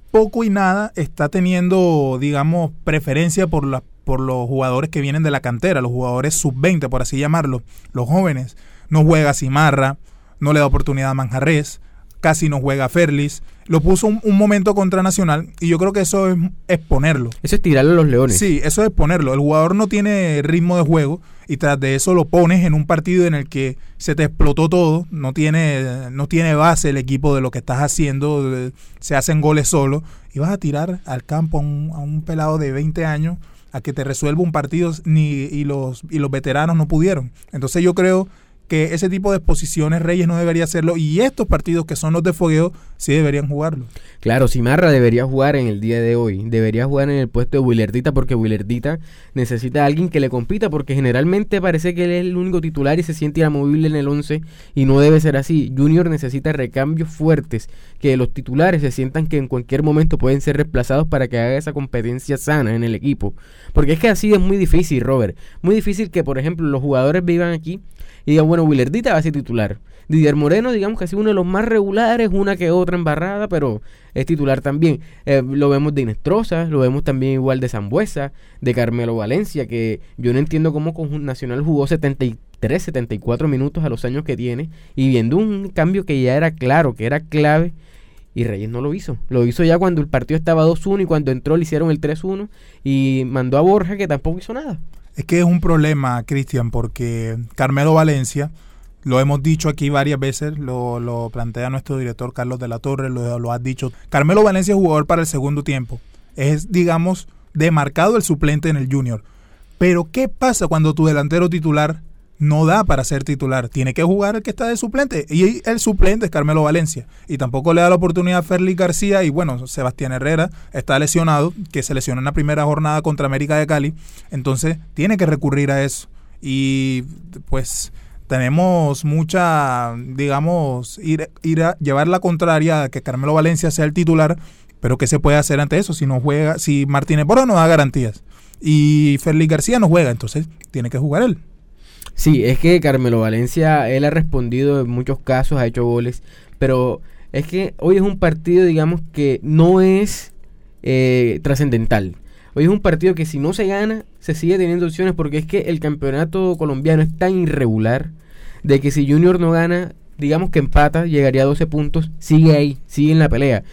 poco 0.09 0.43
y 0.43 0.49
nada 0.49 0.91
está 0.95 1.29
teniendo, 1.29 2.17
digamos, 2.19 2.71
preferencia 2.83 3.45
por, 3.45 3.67
la, 3.67 3.83
por 4.03 4.19
los 4.19 4.47
jugadores 4.47 4.89
que 4.89 5.01
vienen 5.01 5.21
de 5.21 5.29
la 5.29 5.41
cantera, 5.41 5.81
los 5.81 5.91
jugadores 5.91 6.33
sub-20, 6.33 6.89
por 6.89 7.03
así 7.03 7.19
llamarlo, 7.19 7.61
los 7.93 8.09
jóvenes. 8.09 8.57
No 8.89 9.03
juega 9.03 9.35
Cimarra, 9.35 9.97
no 10.39 10.53
le 10.53 10.59
da 10.59 10.65
oportunidad 10.65 11.11
a 11.11 11.13
Manjarres, 11.13 11.81
casi 12.19 12.49
no 12.49 12.59
juega 12.59 12.89
Ferlis. 12.89 13.43
Lo 13.65 13.81
puso 13.81 14.07
un, 14.07 14.19
momento 14.37 14.73
contra 14.73 15.03
Nacional 15.03 15.49
y 15.59 15.67
yo 15.67 15.77
creo 15.77 15.93
que 15.93 16.01
eso 16.01 16.29
es 16.29 16.37
exponerlo. 16.67 17.29
Eso 17.43 17.55
es 17.55 17.61
tirarle 17.61 17.91
a 17.91 17.95
los 17.95 18.07
leones. 18.07 18.37
Sí, 18.37 18.59
eso 18.63 18.81
es 18.81 18.87
exponerlo. 18.87 19.33
El 19.33 19.39
jugador 19.39 19.75
no 19.75 19.87
tiene 19.87 20.41
ritmo 20.43 20.75
de 20.77 20.83
juego 20.83 21.21
y 21.47 21.57
tras 21.57 21.79
de 21.79 21.95
eso 21.95 22.13
lo 22.13 22.25
pones 22.25 22.65
en 22.65 22.73
un 22.73 22.85
partido 22.87 23.25
en 23.25 23.35
el 23.35 23.47
que 23.47 23.77
se 23.97 24.15
te 24.15 24.23
explotó 24.23 24.69
todo, 24.69 25.07
no 25.11 25.33
tiene, 25.33 26.09
no 26.11 26.27
tiene 26.27 26.55
base 26.55 26.89
el 26.89 26.97
equipo 26.97 27.35
de 27.35 27.41
lo 27.41 27.51
que 27.51 27.59
estás 27.59 27.81
haciendo, 27.81 28.71
se 28.99 29.15
hacen 29.15 29.41
goles 29.41 29.67
solo 29.67 30.03
y 30.33 30.39
vas 30.39 30.51
a 30.51 30.57
tirar 30.57 30.99
al 31.05 31.23
campo 31.23 31.57
a 31.57 31.61
un, 31.61 31.91
a 31.93 31.99
un 31.99 32.21
pelado 32.23 32.57
de 32.57 32.71
20 32.71 33.05
años 33.05 33.37
a 33.71 33.81
que 33.81 33.93
te 33.93 34.03
resuelva 34.03 34.41
un 34.41 34.51
partido 34.51 34.91
ni, 35.05 35.21
y, 35.21 35.63
los, 35.63 36.01
y 36.09 36.19
los 36.19 36.31
veteranos 36.31 36.75
no 36.75 36.87
pudieron. 36.87 37.31
Entonces 37.51 37.83
yo 37.83 37.93
creo 37.93 38.27
que 38.69 38.93
ese 38.93 39.09
tipo 39.09 39.31
de 39.31 39.37
exposiciones 39.37 40.01
Reyes 40.01 40.27
no 40.27 40.37
debería 40.37 40.63
hacerlo 40.63 40.95
y 40.95 41.19
estos 41.19 41.47
partidos 41.47 41.85
que 41.85 41.97
son 41.97 42.13
los 42.13 42.23
de 42.23 42.31
fogueo 42.31 42.71
sí 42.95 43.13
deberían 43.13 43.49
jugarlo. 43.49 43.85
Claro, 44.21 44.47
Simarra 44.47 44.91
debería 44.91 45.25
jugar 45.25 45.57
en 45.57 45.67
el 45.67 45.81
día 45.81 46.01
de 46.01 46.15
hoy, 46.15 46.43
debería 46.45 46.85
jugar 46.85 47.09
en 47.09 47.17
el 47.17 47.27
puesto 47.27 47.57
de 47.57 47.59
Willardita 47.59 48.13
porque 48.13 48.35
Willardita 48.35 48.99
necesita 49.33 49.83
a 49.83 49.85
alguien 49.87 50.07
que 50.07 50.21
le 50.21 50.29
compita 50.29 50.69
porque 50.69 50.95
generalmente 50.95 51.59
parece 51.59 51.93
que 51.93 52.05
él 52.05 52.11
es 52.11 52.21
el 52.21 52.37
único 52.37 52.61
titular 52.61 52.99
y 52.99 53.03
se 53.03 53.13
siente 53.13 53.41
inamovible 53.41 53.87
en 53.87 53.95
el 53.95 54.07
11 54.07 54.41
y 54.75 54.85
no 54.85 54.99
debe 54.99 55.19
ser 55.19 55.35
así. 55.35 55.73
Junior 55.75 56.09
necesita 56.09 56.53
recambios 56.53 57.09
fuertes, 57.09 57.69
que 57.99 58.15
los 58.17 58.33
titulares 58.33 58.81
se 58.81 58.91
sientan 58.91 59.27
que 59.27 59.37
en 59.37 59.47
cualquier 59.47 59.83
momento 59.83 60.17
pueden 60.17 60.41
ser 60.41 60.57
reemplazados 60.57 61.07
para 61.07 61.27
que 61.27 61.39
haga 61.39 61.57
esa 61.57 61.73
competencia 61.73 62.37
sana 62.37 62.75
en 62.75 62.83
el 62.83 62.95
equipo. 62.95 63.33
Porque 63.73 63.93
es 63.93 63.99
que 63.99 64.09
así 64.09 64.31
es 64.31 64.39
muy 64.39 64.57
difícil, 64.57 65.01
Robert. 65.01 65.37
Muy 65.61 65.75
difícil 65.75 66.11
que, 66.11 66.23
por 66.23 66.37
ejemplo, 66.37 66.67
los 66.67 66.81
jugadores 66.81 67.23
vivan 67.25 67.53
aquí 67.53 67.79
y 68.25 68.31
digan, 68.31 68.47
bueno, 68.47 68.58
Willardita 68.63 69.13
va 69.13 69.19
a 69.19 69.21
ser 69.21 69.33
titular. 69.33 69.79
Didier 70.09 70.35
Moreno, 70.35 70.71
digamos 70.71 70.97
que 70.97 71.05
ha 71.05 71.07
sido 71.07 71.19
uno 71.19 71.29
de 71.29 71.35
los 71.35 71.45
más 71.45 71.65
regulares, 71.65 72.29
una 72.31 72.55
que 72.55 72.71
otra 72.71 72.97
embarrada, 72.97 73.47
pero 73.47 73.83
es 74.15 74.25
titular 74.25 74.59
también. 74.59 75.01
Eh, 75.27 75.43
lo 75.45 75.69
vemos 75.69 75.93
de 75.93 76.01
Inestrosa, 76.01 76.65
lo 76.65 76.79
vemos 76.79 77.03
también 77.03 77.33
igual 77.33 77.59
de 77.59 77.69
Zambuesa, 77.69 78.31
de 78.59 78.73
Carmelo 78.73 79.15
Valencia, 79.15 79.67
que 79.67 80.01
yo 80.17 80.33
no 80.33 80.39
entiendo 80.39 80.73
cómo 80.73 80.95
con 80.95 81.25
Nacional 81.25 81.61
jugó 81.61 81.85
73, 81.85 82.81
74 82.81 83.47
minutos 83.47 83.83
a 83.83 83.89
los 83.89 84.03
años 84.03 84.23
que 84.23 84.35
tiene, 84.35 84.71
y 84.95 85.09
viendo 85.09 85.37
un 85.37 85.69
cambio 85.69 86.05
que 86.05 86.19
ya 86.19 86.35
era 86.35 86.49
claro, 86.51 86.95
que 86.95 87.05
era 87.05 87.19
clave, 87.19 87.73
y 88.33 88.45
Reyes 88.45 88.69
no 88.69 88.81
lo 88.81 88.95
hizo. 88.95 89.17
Lo 89.29 89.45
hizo 89.45 89.63
ya 89.63 89.77
cuando 89.77 90.01
el 90.01 90.07
partido 90.07 90.37
estaba 90.37 90.65
2-1 90.65 91.03
y 91.03 91.05
cuando 91.05 91.31
entró 91.31 91.55
le 91.55 91.63
hicieron 91.63 91.91
el 91.91 92.01
3-1 92.01 92.47
y 92.83 93.23
mandó 93.27 93.57
a 93.57 93.61
Borja 93.61 93.97
que 93.97 94.07
tampoco 94.07 94.39
hizo 94.39 94.53
nada. 94.53 94.79
Es 95.15 95.25
que 95.25 95.39
es 95.39 95.45
un 95.45 95.59
problema, 95.59 96.23
Cristian, 96.23 96.71
porque 96.71 97.37
Carmelo 97.55 97.93
Valencia, 97.93 98.51
lo 99.03 99.19
hemos 99.19 99.43
dicho 99.43 99.69
aquí 99.69 99.89
varias 99.89 100.19
veces, 100.19 100.57
lo, 100.57 101.29
plantea 101.31 101.69
nuestro 101.69 101.97
director 101.97 102.33
Carlos 102.33 102.59
de 102.59 102.67
la 102.67 102.79
Torre, 102.79 103.09
lo, 103.09 103.39
lo 103.39 103.51
has 103.51 103.61
dicho. 103.61 103.91
Carmelo 104.09 104.43
Valencia 104.43 104.73
es 104.73 104.79
jugador 104.79 105.05
para 105.05 105.21
el 105.21 105.27
segundo 105.27 105.63
tiempo. 105.63 105.99
Es, 106.35 106.71
digamos, 106.71 107.27
demarcado 107.53 108.15
el 108.15 108.23
suplente 108.23 108.69
en 108.69 108.77
el 108.77 108.91
junior. 108.91 109.23
Pero 109.77 110.09
¿qué 110.11 110.27
pasa 110.27 110.67
cuando 110.67 110.93
tu 110.93 111.05
delantero 111.05 111.49
titular 111.49 112.01
no 112.39 112.65
da 112.65 112.85
para 112.85 113.03
ser 113.03 113.23
titular. 113.23 113.69
Tiene 113.69 113.93
que 113.93 114.03
jugar 114.03 114.37
el 114.37 114.41
que 114.41 114.49
está 114.49 114.67
de 114.67 114.77
suplente. 114.77 115.25
Y 115.29 115.61
el 115.69 115.79
suplente 115.79 116.25
es 116.25 116.31
Carmelo 116.31 116.63
Valencia. 116.63 117.05
Y 117.27 117.37
tampoco 117.37 117.73
le 117.73 117.81
da 117.81 117.89
la 117.89 117.95
oportunidad 117.95 118.39
a 118.39 118.43
Ferli 118.43 118.73
García. 118.73 119.23
Y 119.23 119.29
bueno, 119.29 119.67
Sebastián 119.67 120.13
Herrera 120.13 120.49
está 120.71 120.97
lesionado, 120.97 121.53
que 121.71 121.83
se 121.83 121.93
lesionó 121.93 122.19
en 122.19 122.25
la 122.25 122.31
primera 122.31 122.63
jornada 122.63 123.01
contra 123.01 123.25
América 123.25 123.57
de 123.57 123.67
Cali. 123.67 123.93
Entonces 124.31 124.77
tiene 124.93 125.17
que 125.17 125.25
recurrir 125.25 125.69
a 125.69 125.83
eso. 125.83 126.07
Y 126.41 127.03
pues 127.49 127.91
tenemos 128.27 129.03
mucha, 129.03 129.95
digamos, 129.97 130.97
ir, 131.03 131.29
ir 131.43 131.63
a 131.63 131.77
llevar 131.79 132.07
la 132.07 132.19
contraria 132.19 132.83
a 132.83 132.89
que 132.89 133.01
Carmelo 133.01 133.33
Valencia 133.33 133.69
sea 133.69 133.83
el 133.83 133.93
titular. 133.93 134.39
Pero 134.79 134.97
¿qué 134.97 135.07
se 135.07 135.19
puede 135.19 135.37
hacer 135.37 135.59
ante 135.59 135.77
eso 135.77 135.93
si 135.93 136.05
no 136.05 136.21
juega, 136.21 136.57
si 136.57 136.85
Martínez 136.85 137.25
Porro 137.25 137.45
no 137.45 137.55
da 137.55 137.67
garantías? 137.67 138.23
Y 138.61 139.17
Ferli 139.21 139.45
García 139.45 139.79
no 139.79 139.89
juega, 139.89 140.09
entonces 140.09 140.47
tiene 140.71 140.89
que 140.89 140.97
jugar 140.97 141.23
él. 141.23 141.39
Sí, 142.19 142.43
es 142.43 142.59
que 142.59 142.81
Carmelo 142.81 143.21
Valencia, 143.21 143.89
él 143.89 144.03
ha 144.03 144.09
respondido 144.09 144.81
en 144.81 144.89
muchos 144.89 145.19
casos, 145.19 145.57
ha 145.57 145.65
hecho 145.65 145.85
goles, 145.85 146.21
pero 146.57 146.99
es 147.31 147.47
que 147.47 147.75
hoy 147.77 147.95
es 147.95 148.01
un 148.01 148.19
partido, 148.19 148.65
digamos, 148.65 148.99
que 149.13 149.39
no 149.41 149.79
es 149.79 150.33
eh, 150.83 151.39
trascendental. 151.43 152.17
Hoy 152.55 152.65
es 152.65 152.69
un 152.69 152.81
partido 152.81 153.15
que 153.15 153.25
si 153.25 153.39
no 153.39 153.53
se 153.53 153.67
gana, 153.67 154.03
se 154.19 154.35
sigue 154.35 154.57
teniendo 154.57 154.85
opciones 154.85 155.13
porque 155.13 155.37
es 155.37 155.45
que 155.45 155.59
el 155.69 155.79
campeonato 155.79 156.57
colombiano 156.57 157.01
es 157.01 157.17
tan 157.17 157.39
irregular 157.39 158.09
de 158.63 158.81
que 158.81 158.91
si 158.91 159.09
Junior 159.09 159.39
no 159.39 159.51
gana, 159.51 159.93
digamos 160.17 160.49
que 160.49 160.59
empata, 160.59 161.05
llegaría 161.05 161.43
a 161.43 161.45
12 161.45 161.67
puntos, 161.67 162.11
sigue 162.19 162.51
ahí, 162.51 162.79
sigue 162.85 163.13
en 163.13 163.19
la 163.19 163.29
pelea. 163.29 163.63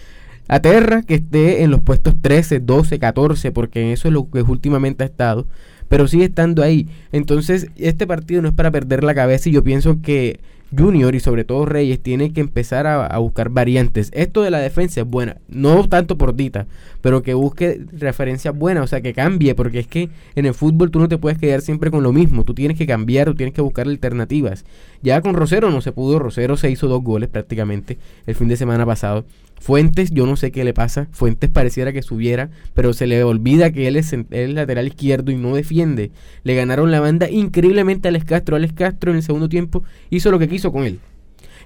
Aterra 0.46 1.02
que 1.02 1.16
esté 1.16 1.64
en 1.64 1.72
los 1.72 1.80
puestos 1.80 2.14
13, 2.22 2.60
12, 2.60 3.00
14, 3.00 3.50
porque 3.50 3.92
eso 3.92 4.06
es 4.06 4.14
lo 4.14 4.30
que 4.30 4.42
últimamente 4.42 5.02
ha 5.02 5.06
estado, 5.06 5.48
pero 5.88 6.08
sigue 6.08 6.24
estando 6.24 6.62
ahí. 6.62 6.88
Entonces, 7.12 7.68
este 7.76 8.06
partido 8.06 8.42
no 8.42 8.48
es 8.48 8.54
para 8.54 8.70
perder 8.70 9.04
la 9.04 9.14
cabeza 9.14 9.48
y 9.48 9.52
yo 9.52 9.62
pienso 9.62 10.00
que 10.02 10.40
Junior 10.76 11.14
y 11.14 11.20
sobre 11.20 11.44
todo 11.44 11.64
Reyes 11.64 12.00
tiene 12.00 12.32
que 12.32 12.40
empezar 12.40 12.86
a, 12.86 13.16
buscar 13.18 13.50
variantes. 13.50 14.10
Esto 14.14 14.42
de 14.42 14.50
la 14.50 14.58
defensa 14.58 15.00
es 15.00 15.06
buena, 15.06 15.36
no 15.48 15.88
tanto 15.88 16.18
por 16.18 16.34
Dita, 16.34 16.66
pero 17.06 17.22
que 17.22 17.34
busque 17.34 17.82
referencias 17.92 18.52
buenas, 18.52 18.82
o 18.82 18.86
sea, 18.88 19.00
que 19.00 19.14
cambie, 19.14 19.54
porque 19.54 19.78
es 19.78 19.86
que 19.86 20.10
en 20.34 20.44
el 20.44 20.54
fútbol 20.54 20.90
tú 20.90 20.98
no 20.98 21.06
te 21.06 21.18
puedes 21.18 21.38
quedar 21.38 21.60
siempre 21.60 21.88
con 21.88 22.02
lo 22.02 22.12
mismo, 22.12 22.42
tú 22.42 22.52
tienes 22.52 22.76
que 22.76 22.84
cambiar, 22.84 23.28
tú 23.28 23.36
tienes 23.36 23.54
que 23.54 23.60
buscar 23.60 23.86
alternativas. 23.86 24.64
Ya 25.04 25.20
con 25.20 25.34
Rosero 25.34 25.70
no 25.70 25.80
se 25.80 25.92
pudo, 25.92 26.18
Rosero 26.18 26.56
se 26.56 26.68
hizo 26.68 26.88
dos 26.88 27.04
goles 27.04 27.28
prácticamente 27.28 27.96
el 28.26 28.34
fin 28.34 28.48
de 28.48 28.56
semana 28.56 28.84
pasado. 28.84 29.24
Fuentes, 29.60 30.10
yo 30.10 30.26
no 30.26 30.34
sé 30.34 30.50
qué 30.50 30.64
le 30.64 30.74
pasa. 30.74 31.06
Fuentes 31.12 31.48
pareciera 31.48 31.92
que 31.92 32.02
subiera, 32.02 32.50
pero 32.74 32.92
se 32.92 33.06
le 33.06 33.22
olvida 33.22 33.70
que 33.70 33.86
él 33.86 33.94
es, 33.94 34.12
el 34.12 34.56
lateral 34.56 34.88
izquierdo 34.88 35.30
y 35.30 35.36
no 35.36 35.54
defiende. 35.54 36.10
Le 36.42 36.56
ganaron 36.56 36.90
la 36.90 36.98
banda 36.98 37.30
increíblemente 37.30 38.08
a 38.08 38.10
Alex 38.10 38.24
Castro. 38.24 38.56
Alex 38.56 38.72
Castro 38.72 39.12
en 39.12 39.18
el 39.18 39.22
segundo 39.22 39.48
tiempo 39.48 39.84
hizo 40.10 40.32
lo 40.32 40.40
que 40.40 40.48
quiso 40.48 40.72
con 40.72 40.82
él. 40.82 40.98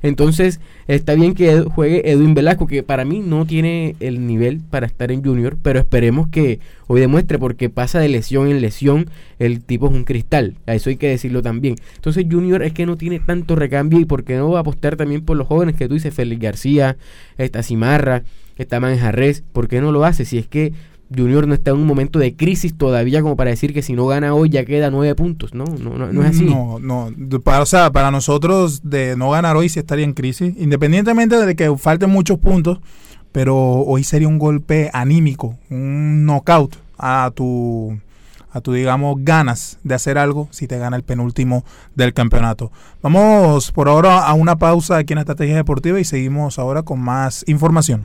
Entonces, 0.02 0.61
está 0.88 1.14
bien 1.14 1.35
que 1.35 1.61
juegue 1.61 2.11
Edwin 2.11 2.35
Velasco, 2.35 2.66
que 2.66 2.83
para 2.83 3.04
mí 3.04 3.21
no 3.21 3.47
tiene 3.47 3.97
el 4.00 4.26
nivel 4.26 4.61
para 4.61 4.87
estar 4.87 5.12
en 5.12 5.23
Junior, 5.23 5.57
pero 5.62 5.78
esperemos 5.78 6.28
que 6.28 6.61
hoy 6.87 7.00
demuestre, 7.00 7.38
porque 7.38 7.69
pasa 7.69 8.00
de 8.00 8.09
lesión 8.09 8.49
en 8.49 8.61
lesión, 8.61 9.11
el 9.38 9.62
tipo 9.62 9.88
es 9.88 9.92
un 9.92 10.04
cristal, 10.04 10.54
a 10.66 10.75
eso 10.75 10.90
hay 10.90 10.97
que 10.97 11.09
decirlo 11.09 11.42
también. 11.42 11.76
Entonces, 11.97 12.26
Junior 12.30 12.62
es 12.62 12.73
que 12.73 12.87
no 12.87 12.97
tiene 12.97 13.21
tanto 13.21 13.57
recambio 13.57 14.00
y 14.00 14.04
por 14.04 14.25
qué 14.25 14.37
no 14.37 14.50
va 14.50 14.59
a 14.59 14.62
apostar 14.62 14.97
también 14.97 15.23
por 15.23 15.37
los 15.37 15.47
jóvenes 15.47 15.76
que 15.76 15.88
tú 15.88 15.95
dices, 15.95 16.14
Félix 16.14 16.40
García, 16.40 16.97
esta 17.38 17.62
Cimarra, 17.62 18.23
esta 18.57 18.80
Manjarres, 18.80 19.42
¿por 19.52 19.69
qué 19.69 19.80
no 19.80 19.90
lo 19.92 20.04
hace? 20.04 20.25
Si 20.25 20.37
es 20.38 20.47
que 20.47 20.73
Junior 21.14 21.46
no 21.46 21.54
está 21.54 21.70
en 21.72 21.78
un 21.78 21.86
momento 21.86 22.18
de 22.18 22.36
crisis 22.36 22.76
todavía 22.76 23.22
como 23.22 23.36
para 23.36 23.50
decir 23.50 23.74
que 23.74 23.82
si 23.82 23.94
no 23.94 24.06
gana 24.06 24.34
hoy 24.34 24.48
ya 24.48 24.64
queda 24.64 24.90
nueve 24.90 25.14
puntos, 25.14 25.54
¿no? 25.54 25.64
No, 25.64 26.12
no, 26.12 26.22
es 26.22 26.30
así. 26.30 26.44
No, 26.44 26.78
no. 26.78 27.10
Para, 27.42 27.62
o 27.62 27.66
sea, 27.66 27.90
para 27.90 28.10
nosotros 28.10 28.82
de 28.84 29.16
no 29.16 29.30
ganar 29.30 29.56
hoy 29.56 29.68
sí 29.68 29.78
estaría 29.80 30.04
en 30.04 30.12
crisis, 30.12 30.54
independientemente 30.56 31.36
de 31.36 31.56
que 31.56 31.76
falten 31.76 32.10
muchos 32.10 32.38
puntos, 32.38 32.78
pero 33.32 33.56
hoy 33.56 34.04
sería 34.04 34.28
un 34.28 34.38
golpe 34.38 34.90
anímico, 34.92 35.58
un 35.68 36.26
knockout 36.26 36.76
a 36.98 37.32
tu 37.34 37.98
a 38.52 38.60
tu 38.60 38.72
digamos 38.72 39.16
ganas 39.20 39.78
de 39.84 39.94
hacer 39.94 40.18
algo 40.18 40.48
si 40.50 40.66
te 40.66 40.76
gana 40.78 40.96
el 40.96 41.04
penúltimo 41.04 41.64
del 41.94 42.12
campeonato. 42.12 42.72
Vamos 43.02 43.70
por 43.72 43.88
ahora 43.88 44.26
a 44.26 44.32
una 44.34 44.56
pausa 44.56 44.96
aquí 44.96 45.12
en 45.12 45.20
Estrategia 45.20 45.54
Deportiva 45.56 46.00
y 46.00 46.04
seguimos 46.04 46.58
ahora 46.58 46.82
con 46.82 47.00
más 47.00 47.44
información. 47.46 48.04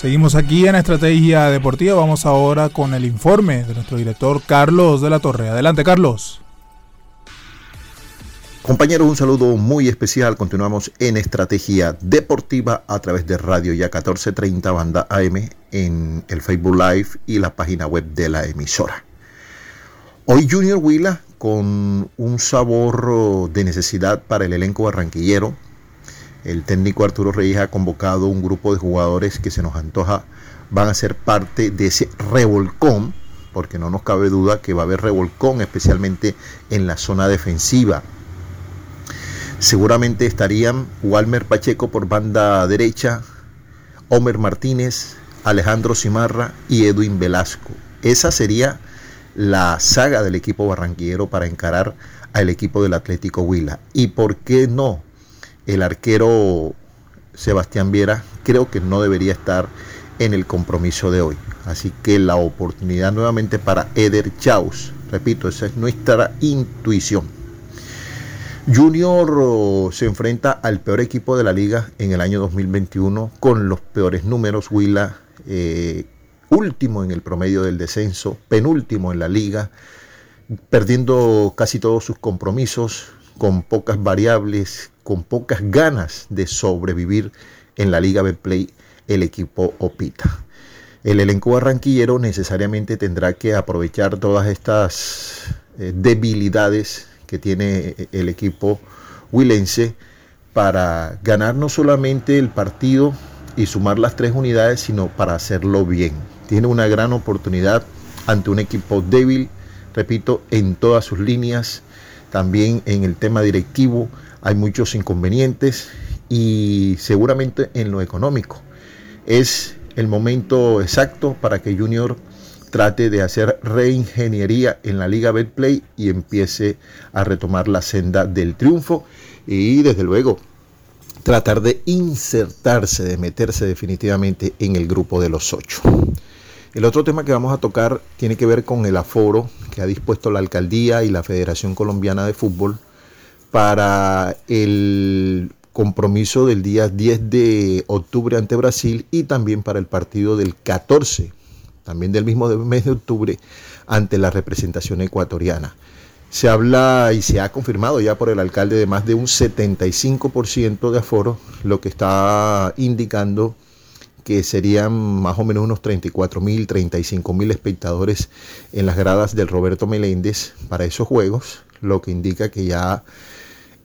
Seguimos 0.00 0.34
aquí 0.34 0.66
en 0.66 0.76
Estrategia 0.76 1.50
Deportiva. 1.50 1.94
Vamos 1.94 2.24
ahora 2.24 2.70
con 2.70 2.94
el 2.94 3.04
informe 3.04 3.64
de 3.64 3.74
nuestro 3.74 3.98
director 3.98 4.40
Carlos 4.40 5.02
de 5.02 5.10
la 5.10 5.18
Torre. 5.18 5.50
Adelante, 5.50 5.84
Carlos. 5.84 6.40
Compañeros, 8.62 9.06
un 9.06 9.16
saludo 9.16 9.58
muy 9.58 9.88
especial. 9.88 10.38
Continuamos 10.38 10.90
en 11.00 11.18
Estrategia 11.18 11.98
Deportiva 12.00 12.82
a 12.86 12.98
través 13.00 13.26
de 13.26 13.36
Radio 13.36 13.74
Ya 13.74 13.90
1430 13.92 14.72
Banda 14.72 15.06
AM 15.10 15.50
en 15.70 16.24
el 16.28 16.40
Facebook 16.40 16.76
Live 16.76 17.08
y 17.26 17.38
la 17.38 17.54
página 17.54 17.86
web 17.86 18.06
de 18.14 18.30
la 18.30 18.46
emisora. 18.46 19.04
Hoy 20.24 20.48
Junior 20.50 20.78
Huila 20.78 21.20
con 21.36 22.08
un 22.16 22.38
sabor 22.38 23.52
de 23.52 23.64
necesidad 23.64 24.22
para 24.22 24.46
el 24.46 24.54
elenco 24.54 24.84
barranquillero 24.84 25.54
el 26.44 26.64
técnico 26.64 27.04
Arturo 27.04 27.32
Reyes 27.32 27.58
ha 27.58 27.68
convocado 27.68 28.26
un 28.26 28.42
grupo 28.42 28.72
de 28.72 28.80
jugadores 28.80 29.38
que 29.38 29.50
se 29.50 29.62
nos 29.62 29.76
antoja 29.76 30.24
van 30.70 30.88
a 30.88 30.94
ser 30.94 31.16
parte 31.16 31.70
de 31.70 31.86
ese 31.86 32.08
revolcón, 32.30 33.12
porque 33.52 33.78
no 33.78 33.90
nos 33.90 34.02
cabe 34.02 34.30
duda 34.30 34.60
que 34.60 34.72
va 34.72 34.82
a 34.82 34.84
haber 34.84 35.00
revolcón, 35.00 35.60
especialmente 35.60 36.34
en 36.70 36.86
la 36.86 36.96
zona 36.96 37.28
defensiva. 37.28 38.02
Seguramente 39.58 40.26
estarían 40.26 40.86
Walmer 41.02 41.44
Pacheco 41.44 41.90
por 41.90 42.06
banda 42.06 42.66
derecha, 42.66 43.22
Homer 44.08 44.38
Martínez, 44.38 45.16
Alejandro 45.44 45.94
Cimarra 45.94 46.52
y 46.68 46.86
Edwin 46.86 47.18
Velasco. 47.18 47.70
Esa 48.02 48.30
sería 48.30 48.80
la 49.34 49.78
saga 49.80 50.22
del 50.22 50.34
equipo 50.34 50.66
barranquillero 50.66 51.28
para 51.28 51.46
encarar 51.46 51.94
al 52.32 52.48
equipo 52.48 52.82
del 52.82 52.94
Atlético 52.94 53.42
Huila. 53.42 53.80
¿Y 53.92 54.08
por 54.08 54.36
qué 54.36 54.66
no? 54.68 55.02
El 55.74 55.82
arquero 55.82 56.74
Sebastián 57.34 57.92
Viera 57.92 58.24
creo 58.42 58.70
que 58.70 58.80
no 58.80 59.00
debería 59.00 59.32
estar 59.32 59.68
en 60.18 60.34
el 60.34 60.46
compromiso 60.46 61.10
de 61.10 61.22
hoy. 61.22 61.36
Así 61.64 61.92
que 62.02 62.18
la 62.18 62.36
oportunidad 62.36 63.12
nuevamente 63.12 63.58
para 63.58 63.88
Eder 63.94 64.36
Chaus. 64.38 64.92
Repito, 65.10 65.48
esa 65.48 65.66
es 65.66 65.76
nuestra 65.76 66.32
intuición. 66.40 67.24
Junior 68.72 69.38
oh, 69.40 69.90
se 69.92 70.06
enfrenta 70.06 70.52
al 70.52 70.80
peor 70.80 71.00
equipo 71.00 71.36
de 71.36 71.44
la 71.44 71.52
liga 71.52 71.90
en 71.98 72.12
el 72.12 72.20
año 72.20 72.40
2021 72.40 73.30
con 73.40 73.68
los 73.68 73.80
peores 73.80 74.24
números. 74.24 74.70
Huila, 74.70 75.16
eh, 75.46 76.04
último 76.50 77.02
en 77.02 77.10
el 77.10 77.22
promedio 77.22 77.62
del 77.62 77.78
descenso, 77.78 78.36
penúltimo 78.48 79.12
en 79.12 79.18
la 79.18 79.28
liga, 79.28 79.70
perdiendo 80.68 81.54
casi 81.56 81.78
todos 81.78 82.04
sus 82.04 82.18
compromisos, 82.18 83.08
con 83.38 83.62
pocas 83.62 84.02
variables, 84.02 84.90
con 85.10 85.24
pocas 85.24 85.58
ganas 85.60 86.26
de 86.28 86.46
sobrevivir 86.46 87.32
en 87.74 87.90
la 87.90 87.98
Liga 87.98 88.22
Betplay 88.22 88.70
el 89.08 89.24
equipo 89.24 89.74
Opita. 89.78 90.44
El 91.02 91.18
elenco 91.18 91.50
barranquillero 91.50 92.20
necesariamente 92.20 92.96
tendrá 92.96 93.32
que 93.32 93.56
aprovechar 93.56 94.18
todas 94.18 94.46
estas 94.46 95.46
eh, 95.80 95.92
debilidades 95.92 97.08
que 97.26 97.40
tiene 97.40 97.96
el 98.12 98.28
equipo 98.28 98.78
huilense 99.32 99.96
para 100.52 101.18
ganar 101.24 101.56
no 101.56 101.68
solamente 101.68 102.38
el 102.38 102.48
partido 102.48 103.12
y 103.56 103.66
sumar 103.66 103.98
las 103.98 104.14
tres 104.14 104.30
unidades, 104.32 104.78
sino 104.78 105.08
para 105.08 105.34
hacerlo 105.34 105.84
bien. 105.84 106.12
Tiene 106.48 106.68
una 106.68 106.86
gran 106.86 107.12
oportunidad 107.12 107.82
ante 108.28 108.50
un 108.50 108.60
equipo 108.60 109.02
débil, 109.02 109.48
repito, 109.92 110.40
en 110.52 110.76
todas 110.76 111.04
sus 111.04 111.18
líneas, 111.18 111.82
también 112.30 112.80
en 112.86 113.02
el 113.02 113.16
tema 113.16 113.42
directivo 113.42 114.08
hay 114.42 114.54
muchos 114.54 114.94
inconvenientes 114.94 115.88
y 116.28 116.96
seguramente 116.98 117.70
en 117.74 117.90
lo 117.90 118.00
económico. 118.00 118.62
Es 119.26 119.76
el 119.96 120.08
momento 120.08 120.80
exacto 120.80 121.36
para 121.40 121.60
que 121.60 121.76
Junior 121.76 122.16
trate 122.70 123.10
de 123.10 123.22
hacer 123.22 123.58
reingeniería 123.62 124.78
en 124.82 124.98
la 124.98 125.08
Liga 125.08 125.32
Betplay 125.32 125.82
y 125.96 126.08
empiece 126.08 126.76
a 127.12 127.24
retomar 127.24 127.68
la 127.68 127.82
senda 127.82 128.24
del 128.24 128.54
triunfo 128.54 129.04
y 129.46 129.82
desde 129.82 130.04
luego 130.04 130.38
tratar 131.22 131.60
de 131.60 131.82
insertarse, 131.84 133.02
de 133.04 133.18
meterse 133.18 133.66
definitivamente 133.66 134.54
en 134.58 134.76
el 134.76 134.86
grupo 134.86 135.20
de 135.20 135.28
los 135.28 135.52
ocho. 135.52 135.82
El 136.72 136.84
otro 136.84 137.02
tema 137.02 137.24
que 137.24 137.32
vamos 137.32 137.52
a 137.52 137.58
tocar 137.58 138.00
tiene 138.16 138.36
que 138.36 138.46
ver 138.46 138.64
con 138.64 138.86
el 138.86 138.96
aforo 138.96 139.50
que 139.72 139.82
ha 139.82 139.86
dispuesto 139.86 140.30
la 140.30 140.38
alcaldía 140.38 141.02
y 141.02 141.10
la 141.10 141.24
Federación 141.24 141.74
Colombiana 141.74 142.24
de 142.24 142.32
Fútbol 142.32 142.78
para 143.50 144.36
el 144.48 145.52
compromiso 145.72 146.46
del 146.46 146.62
día 146.62 146.88
10 146.88 147.30
de 147.30 147.84
octubre 147.86 148.36
ante 148.36 148.56
Brasil 148.56 149.06
y 149.10 149.24
también 149.24 149.62
para 149.62 149.78
el 149.78 149.86
partido 149.86 150.36
del 150.36 150.54
14, 150.54 151.32
también 151.84 152.12
del 152.12 152.24
mismo 152.24 152.48
mes 152.48 152.84
de 152.84 152.92
octubre, 152.92 153.38
ante 153.86 154.18
la 154.18 154.30
representación 154.30 155.00
ecuatoriana. 155.00 155.74
Se 156.28 156.48
habla 156.48 157.10
y 157.12 157.22
se 157.22 157.40
ha 157.40 157.50
confirmado 157.50 158.00
ya 158.00 158.16
por 158.16 158.28
el 158.28 158.38
alcalde 158.38 158.76
de 158.76 158.86
más 158.86 159.04
de 159.04 159.14
un 159.14 159.26
75% 159.26 160.90
de 160.90 160.98
aforo, 160.98 161.38
lo 161.64 161.80
que 161.80 161.88
está 161.88 162.72
indicando 162.76 163.56
que 164.22 164.42
serían 164.44 164.92
más 164.92 165.38
o 165.38 165.44
menos 165.44 165.64
unos 165.64 165.82
34 165.82 166.40
mil, 166.40 166.66
35 166.66 167.32
mil 167.32 167.50
espectadores 167.50 168.28
en 168.72 168.86
las 168.86 168.96
gradas 168.96 169.34
del 169.34 169.48
Roberto 169.48 169.86
Meléndez 169.86 170.52
para 170.68 170.84
esos 170.84 171.08
juegos, 171.08 171.62
lo 171.80 172.00
que 172.00 172.10
indica 172.10 172.50
que 172.50 172.64
ya 172.64 173.02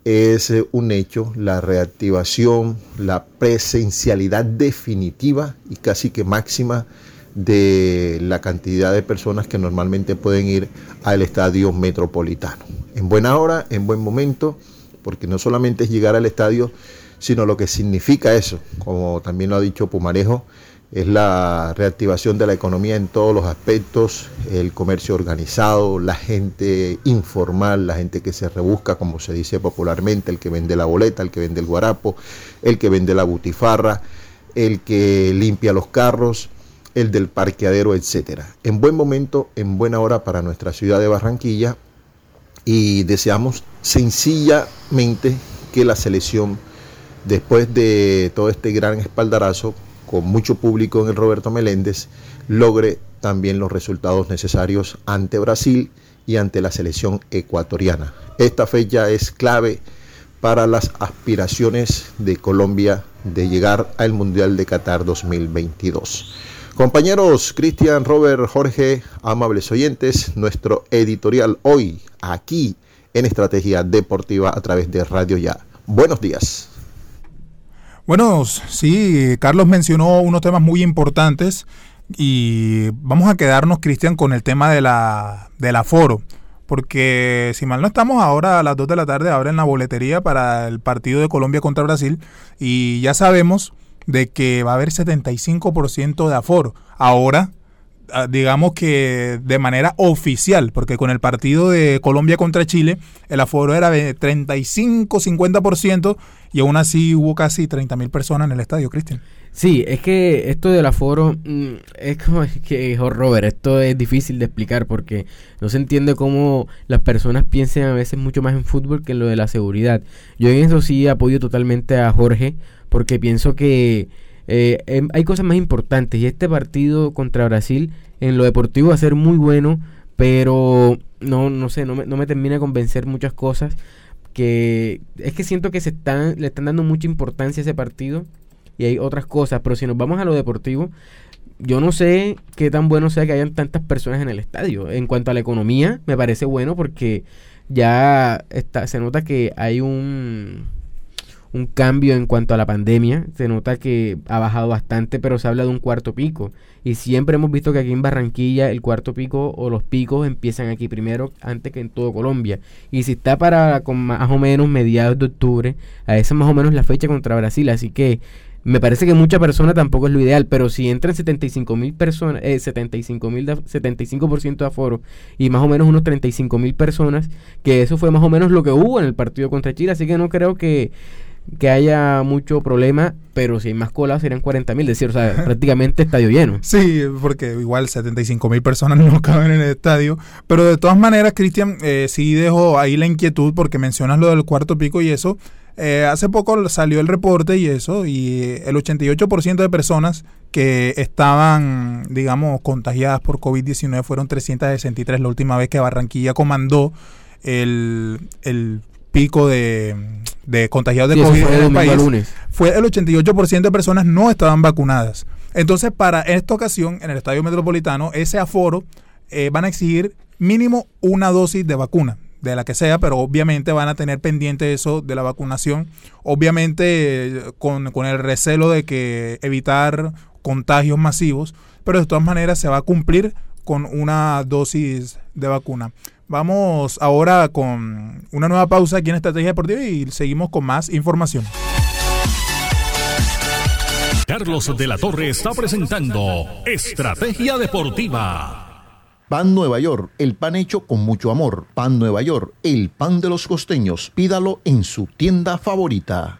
es 0.05 0.53
un 0.71 0.91
hecho 0.91 1.33
la 1.35 1.61
reactivación, 1.61 2.77
la 2.99 3.25
presencialidad 3.25 4.45
definitiva 4.45 5.55
y 5.69 5.75
casi 5.75 6.11
que 6.11 6.23
máxima 6.23 6.85
de 7.33 8.19
la 8.21 8.39
cantidad 8.39 8.93
de 8.93 9.01
personas 9.01 9.47
que 9.47 9.57
normalmente 9.57 10.15
pueden 10.15 10.47
ir 10.47 10.69
al 11.03 11.23
estadio 11.23 11.73
metropolitano. 11.73 12.63
En 12.95 13.09
buena 13.09 13.37
hora, 13.37 13.65
en 13.71 13.87
buen 13.87 13.99
momento, 13.99 14.57
porque 15.01 15.27
no 15.27 15.39
solamente 15.39 15.83
es 15.83 15.89
llegar 15.89 16.15
al 16.15 16.27
estadio, 16.27 16.71
sino 17.17 17.45
lo 17.47 17.57
que 17.57 17.65
significa 17.65 18.35
eso, 18.35 18.59
como 18.79 19.21
también 19.21 19.49
lo 19.49 19.55
ha 19.55 19.61
dicho 19.61 19.87
Pumarejo, 19.87 20.45
es 20.95 21.07
la 21.07 21.73
reactivación 21.75 22.37
de 22.37 22.47
la 22.47 22.53
economía 22.53 22.95
en 22.95 23.09
todos 23.09 23.35
los 23.35 23.43
aspectos, 23.43 24.29
el 24.49 24.71
comercio 24.71 25.13
organizado, 25.13 25.99
la 25.99 26.15
gente 26.15 26.99
informal, 27.03 27.85
la 27.85 27.95
gente 27.95 28.21
que 28.21 28.31
se 28.31 28.47
rebusca, 28.47 28.95
como 28.95 29.19
se 29.19 29.33
dice 29.33 29.59
popularmente, 29.59 30.31
el 30.31 30.39
que 30.39 30.49
vende 30.49 30.77
la 30.77 30.85
boleta, 30.85 31.21
el 31.21 31.31
que 31.31 31.41
vende 31.41 31.59
el 31.59 31.65
guarapo, 31.65 32.15
el 32.61 32.77
que 32.77 32.87
vende 32.87 33.13
la 33.13 33.23
butifarra, 33.23 34.03
el 34.55 34.79
que 34.79 35.33
limpia 35.35 35.73
los 35.73 35.87
carros, 35.87 36.47
el 36.93 37.11
del 37.11 37.27
parqueadero, 37.27 37.93
etcétera. 37.93 38.55
En 38.63 38.79
buen 38.79 38.95
momento, 38.95 39.49
en 39.57 39.77
buena 39.77 39.99
hora 39.99 40.23
para 40.23 40.41
nuestra 40.41 40.71
ciudad 40.71 41.01
de 41.01 41.09
Barranquilla 41.09 41.75
y 42.63 43.03
deseamos 43.03 43.65
sencillamente 43.81 45.35
que 45.73 45.83
la 45.83 45.97
selección, 45.97 46.57
después 47.25 47.73
de 47.73 48.31
todo 48.33 48.47
este 48.47 48.71
gran 48.71 48.97
espaldarazo, 48.97 49.75
con 50.05 50.25
mucho 50.25 50.55
público 50.55 51.01
en 51.01 51.09
el 51.09 51.15
Roberto 51.15 51.51
Meléndez, 51.51 52.07
logre 52.47 52.99
también 53.21 53.59
los 53.59 53.71
resultados 53.71 54.29
necesarios 54.29 54.97
ante 55.05 55.39
Brasil 55.39 55.91
y 56.25 56.37
ante 56.37 56.61
la 56.61 56.71
selección 56.71 57.21
ecuatoriana. 57.31 58.13
Esta 58.37 58.67
fecha 58.67 59.09
es 59.09 59.31
clave 59.31 59.79
para 60.41 60.67
las 60.67 60.91
aspiraciones 60.99 62.05
de 62.17 62.37
Colombia 62.37 63.03
de 63.23 63.49
llegar 63.49 63.93
al 63.97 64.13
Mundial 64.13 64.57
de 64.57 64.65
Qatar 64.65 65.05
2022. 65.05 66.33
Compañeros, 66.75 67.53
Cristian, 67.53 68.03
Robert, 68.03 68.47
Jorge, 68.47 69.01
amables 69.23 69.71
oyentes, 69.71 70.35
nuestro 70.35 70.83
editorial 70.91 71.57
hoy 71.61 72.01
aquí 72.21 72.75
en 73.13 73.25
Estrategia 73.25 73.83
Deportiva 73.83 74.51
a 74.53 74.61
través 74.61 74.91
de 74.91 75.03
Radio 75.03 75.37
Ya. 75.37 75.57
Buenos 75.87 76.19
días. 76.19 76.74
Bueno, 78.07 78.45
sí, 78.45 79.35
Carlos 79.39 79.65
mencionó 79.65 80.19
unos 80.19 80.41
temas 80.41 80.61
muy 80.61 80.83
importantes 80.83 81.65
y 82.15 82.89
vamos 83.01 83.27
a 83.27 83.35
quedarnos, 83.35 83.79
Cristian, 83.79 84.15
con 84.15 84.31
el 84.31 84.43
tema 84.43 84.69
de 84.69 84.79
la, 84.79 85.49
del 85.57 85.75
aforo. 85.75 86.21
Porque 86.67 87.51
si 87.55 87.65
mal 87.65 87.81
no 87.81 87.87
estamos 87.87 88.21
ahora 88.21 88.59
a 88.59 88.63
las 88.63 88.77
2 88.77 88.87
de 88.87 88.95
la 88.95 89.07
tarde, 89.07 89.31
abren 89.31 89.55
la 89.55 89.63
boletería 89.63 90.21
para 90.21 90.67
el 90.67 90.79
partido 90.79 91.19
de 91.19 91.29
Colombia 91.29 91.61
contra 91.61 91.83
Brasil 91.83 92.19
y 92.59 93.01
ya 93.01 93.15
sabemos 93.15 93.73
de 94.05 94.29
que 94.29 94.61
va 94.61 94.73
a 94.73 94.75
haber 94.75 94.89
75% 94.89 96.29
de 96.29 96.35
aforo. 96.35 96.75
Ahora, 96.97 97.49
ah, 98.11 98.27
digamos 98.27 98.73
que 98.73 99.39
de 99.43 99.57
manera 99.57 99.95
oficial, 99.97 100.71
porque 100.71 100.97
con 100.97 101.09
el 101.09 101.19
partido 101.19 101.71
de 101.71 101.99
Colombia 102.03 102.37
contra 102.37 102.65
Chile, 102.65 102.99
el 103.29 103.39
aforo 103.39 103.73
era 103.73 103.89
de 103.89 104.15
35-50% 104.15 106.17
y 106.55 106.61
aún 106.61 106.77
así 106.77 107.13
hubo 107.15 107.35
casi 107.35 107.67
30 107.67 107.97
mil 107.97 108.09
personas 108.09 108.45
en 108.45 108.53
el 108.53 108.61
estadio, 108.61 108.89
Cristian. 108.89 109.19
Sí, 109.51 109.83
es 109.85 109.99
que 109.99 110.49
esto 110.51 110.71
del 110.71 110.85
aforo 110.85 111.35
mm, 111.43 111.73
es 111.99 112.17
como 112.17 112.45
que 112.65 112.87
dijo 112.87 113.09
Robert, 113.09 113.45
esto 113.45 113.81
es 113.81 113.97
difícil 113.97 114.39
de 114.39 114.45
explicar 114.45 114.85
porque 114.85 115.25
no 115.59 115.67
se 115.67 115.75
entiende 115.75 116.15
cómo 116.15 116.69
las 116.87 117.01
personas 117.01 117.43
piensen 117.43 117.83
a 117.83 117.93
veces 117.93 118.17
mucho 118.17 118.41
más 118.41 118.53
en 118.53 118.63
fútbol 118.63 119.03
que 119.03 119.11
en 119.11 119.19
lo 119.19 119.25
de 119.25 119.35
la 119.35 119.49
seguridad. 119.49 120.01
Yo 120.39 120.47
en 120.47 120.63
eso 120.63 120.81
sí 120.81 121.09
apoyo 121.09 121.41
totalmente 121.41 121.99
a 121.99 122.09
Jorge 122.13 122.55
porque 122.87 123.19
pienso 123.19 123.53
que 123.53 124.07
eh, 124.47 124.77
em, 124.85 125.09
hay 125.11 125.25
cosas 125.25 125.45
más 125.45 125.57
importantes 125.57 126.21
y 126.21 126.25
este 126.25 126.47
partido 126.47 127.11
contra 127.11 127.49
Brasil 127.49 127.91
en 128.21 128.37
lo 128.37 128.45
deportivo 128.45 128.89
va 128.89 128.95
a 128.95 128.97
ser 128.97 129.15
muy 129.15 129.35
bueno, 129.35 129.81
pero 130.15 130.99
no, 131.19 131.49
no 131.49 131.67
sé, 131.67 131.85
no 131.85 131.95
me, 131.95 132.05
no 132.05 132.15
me 132.15 132.27
termina 132.27 132.55
de 132.55 132.59
convencer 132.59 133.07
muchas 133.07 133.33
cosas 133.33 133.75
que 134.35 134.99
es 135.17 135.33
que 135.33 135.45
siento 135.45 135.71
que 135.71 135.79
se 135.79 135.91
están, 135.91 136.35
le 136.37 136.47
están 136.47 136.65
dando 136.65 136.83
mucha 136.83 137.07
importancia 137.07 137.61
a 137.61 137.63
ese 137.63 137.73
partido 137.73 138.25
y 138.77 138.83
hay 138.83 138.99
otras 138.99 139.25
cosas, 139.25 139.61
pero 139.63 139.77
si 139.77 139.87
nos 139.87 139.95
vamos 139.95 140.19
a 140.19 140.25
lo 140.25 140.33
deportivo, 140.33 140.91
yo 141.57 141.79
no 141.79 141.93
sé 141.93 142.35
qué 142.57 142.69
tan 142.69 142.89
bueno 142.89 143.09
sea 143.09 143.25
que 143.25 143.31
hayan 143.31 143.53
tantas 143.53 143.81
personas 143.83 144.21
en 144.21 144.27
el 144.27 144.39
estadio. 144.39 144.91
En 144.91 145.07
cuanto 145.07 145.31
a 145.31 145.33
la 145.33 145.39
economía, 145.39 146.01
me 146.05 146.17
parece 146.17 146.43
bueno 146.43 146.75
porque 146.75 147.23
ya 147.69 148.43
está, 148.49 148.87
se 148.87 148.99
nota 148.99 149.23
que 149.23 149.53
hay 149.55 149.79
un 149.79 150.65
un 151.55 151.67
cambio 151.67 152.15
en 152.15 152.25
cuanto 152.25 152.53
a 152.53 152.57
la 152.57 152.65
pandemia. 152.65 153.27
Se 153.35 153.47
nota 153.47 153.77
que 153.77 154.17
ha 154.27 154.39
bajado 154.39 154.67
bastante, 154.67 155.19
pero 155.19 155.39
se 155.39 155.47
habla 155.47 155.63
de 155.63 155.69
un 155.69 155.79
cuarto 155.79 156.13
pico. 156.13 156.51
Y 156.83 156.95
siempre 156.95 157.35
hemos 157.35 157.49
visto 157.49 157.71
que 157.71 157.79
aquí 157.79 157.93
en 157.93 158.01
Barranquilla 158.01 158.69
el 158.69 158.81
cuarto 158.81 159.13
pico 159.13 159.51
o 159.55 159.69
los 159.69 159.81
picos 159.81 160.27
empiezan 160.27 160.67
aquí 160.67 160.89
primero 160.89 161.31
antes 161.39 161.71
que 161.71 161.79
en 161.79 161.89
todo 161.89 162.11
Colombia. 162.11 162.59
Y 162.91 163.03
si 163.03 163.13
está 163.13 163.37
para 163.37 163.79
con 163.81 163.97
más 163.97 164.29
o 164.29 164.37
menos 164.37 164.67
mediados 164.67 165.17
de 165.17 165.27
octubre, 165.27 165.75
a 166.05 166.17
esa 166.17 166.35
más 166.35 166.49
o 166.49 166.53
menos 166.53 166.73
la 166.73 166.83
fecha 166.83 167.07
contra 167.07 167.37
Brasil. 167.37 167.69
Así 167.69 167.89
que 167.89 168.19
me 168.65 168.79
parece 168.79 169.05
que 169.05 169.13
mucha 169.13 169.39
persona 169.39 169.75
tampoco 169.75 170.07
es 170.07 170.13
lo 170.13 170.19
ideal, 170.19 170.47
pero 170.47 170.69
si 170.69 170.89
entran 170.89 171.13
75 171.13 171.75
mil 171.75 171.93
personas, 171.93 172.41
eh, 172.43 172.57
75 172.59 173.29
mil, 173.29 173.45
75% 173.45 174.57
de 174.57 174.65
aforo 174.65 175.01
y 175.37 175.51
más 175.51 175.61
o 175.61 175.67
menos 175.67 175.87
unos 175.87 176.03
35 176.03 176.57
mil 176.57 176.73
personas, 176.73 177.29
que 177.61 177.83
eso 177.83 177.97
fue 177.99 178.09
más 178.09 178.23
o 178.23 178.29
menos 178.29 178.51
lo 178.51 178.63
que 178.63 178.71
hubo 178.71 178.99
en 178.99 179.05
el 179.05 179.13
partido 179.13 179.51
contra 179.51 179.75
Chile, 179.75 179.91
así 179.91 180.07
que 180.07 180.17
no 180.17 180.29
creo 180.29 180.55
que 180.55 180.91
que 181.59 181.69
haya 181.69 182.23
mucho 182.23 182.61
problema, 182.61 183.13
pero 183.33 183.59
si 183.59 183.69
hay 183.69 183.73
más 183.73 183.91
colas 183.91 184.21
serían 184.21 184.41
40 184.41 184.75
mil, 184.75 184.85
decir, 184.85 185.09
o 185.09 185.13
sea, 185.13 185.33
prácticamente 185.45 186.03
estadio 186.03 186.29
lleno. 186.29 186.59
Sí, 186.61 187.03
porque 187.21 187.51
igual 187.59 187.87
75 187.87 188.49
mil 188.49 188.61
personas 188.61 188.97
no 189.13 189.21
caben 189.21 189.51
en 189.51 189.61
el 189.61 189.69
estadio, 189.69 190.17
pero 190.47 190.65
de 190.65 190.77
todas 190.77 190.97
maneras, 190.97 191.33
Cristian, 191.35 191.77
eh, 191.81 192.07
sí 192.09 192.33
dejo 192.33 192.79
ahí 192.79 192.97
la 192.97 193.05
inquietud 193.05 193.53
porque 193.53 193.77
mencionas 193.77 194.19
lo 194.19 194.27
del 194.29 194.43
cuarto 194.43 194.77
pico 194.77 195.01
y 195.01 195.09
eso. 195.09 195.37
Eh, 195.77 196.07
hace 196.09 196.29
poco 196.29 196.69
salió 196.69 197.01
el 197.01 197.07
reporte 197.07 197.57
y 197.57 197.67
eso, 197.67 198.05
y 198.05 198.61
el 198.65 198.77
88% 198.77 199.55
de 199.55 199.69
personas 199.69 200.23
que 200.51 200.93
estaban, 200.95 202.03
digamos, 202.09 202.61
contagiadas 202.61 203.19
por 203.19 203.39
COVID-19 203.39 204.03
fueron 204.03 204.29
363 204.29 205.19
la 205.19 205.27
última 205.27 205.57
vez 205.57 205.67
que 205.67 205.81
Barranquilla 205.81 206.33
comandó 206.33 206.93
el, 207.43 208.29
el 208.41 208.79
pico 209.15 209.47
de, 209.47 209.95
de 210.45 210.69
contagiados 210.69 211.09
de 211.09 211.15
Sí, 211.15 211.21
COVID 211.23 211.41
en 211.47 211.63
el 211.63 211.73
país, 211.73 211.95
lunes. 211.95 212.33
fue 212.51 212.69
el 212.77 212.83
88% 212.83 213.61
de 213.61 213.71
personas 213.71 214.05
no 214.05 214.29
estaban 214.29 214.61
vacunadas. 214.61 215.25
Entonces, 215.53 215.91
para 215.95 216.21
esta 216.21 216.53
ocasión, 216.53 216.99
en 217.01 217.09
el 217.11 217.17
Estadio 217.17 217.41
Metropolitano, 217.41 218.11
ese 218.13 218.37
aforo 218.39 218.83
eh, 219.29 219.49
van 219.51 219.65
a 219.65 219.69
exigir 219.69 220.15
mínimo 220.37 220.85
una 220.99 221.31
dosis 221.31 221.65
de 221.65 221.75
vacuna, 221.75 222.17
de 222.41 222.55
la 222.55 222.65
que 222.65 222.75
sea, 222.75 222.99
pero 222.99 223.17
obviamente 223.17 223.71
van 223.71 223.87
a 223.87 223.95
tener 223.95 224.19
pendiente 224.19 224.73
eso 224.73 225.01
de 225.01 225.15
la 225.15 225.21
vacunación. 225.21 225.87
Obviamente, 226.23 227.41
con, 227.57 227.91
con 227.91 228.05
el 228.05 228.19
recelo 228.19 228.69
de 228.69 228.83
que 228.83 229.39
evitar 229.41 230.11
contagios 230.41 230.97
masivos, 230.97 231.55
pero 231.83 231.99
de 231.99 232.05
todas 232.05 232.23
maneras 232.23 232.59
se 232.59 232.67
va 232.67 232.77
a 232.77 232.81
cumplir 232.81 233.33
con 233.63 233.85
una 233.85 234.43
dosis 234.45 235.17
de 235.33 235.47
vacuna. 235.47 235.91
Vamos 236.27 236.97
ahora 237.01 237.49
con 237.49 238.27
una 238.31 238.47
nueva 238.47 238.67
pausa 238.67 238.97
aquí 238.97 239.11
en 239.11 239.17
Estrategia 239.17 239.49
Deportiva 239.49 239.81
y 239.81 240.09
seguimos 240.11 240.49
con 240.49 240.65
más 240.65 240.89
información. 240.89 241.45
Carlos 244.27 244.75
de 244.75 244.87
la 244.87 244.97
Torre 244.97 245.29
está 245.29 245.51
presentando 245.51 246.45
Estrategia 246.65 247.57
Deportiva. 247.59 248.65
Pan 249.29 249.55
Nueva 249.55 249.79
York, 249.79 250.11
el 250.17 250.35
pan 250.35 250.55
hecho 250.55 250.87
con 250.87 250.99
mucho 250.99 251.31
amor. 251.31 251.67
Pan 251.73 251.99
Nueva 251.99 252.21
York, 252.21 252.53
el 252.63 252.89
pan 252.89 253.21
de 253.21 253.29
los 253.29 253.47
costeños. 253.47 254.11
Pídalo 254.13 254.61
en 254.65 254.83
su 254.83 255.07
tienda 255.07 255.57
favorita. 255.57 256.39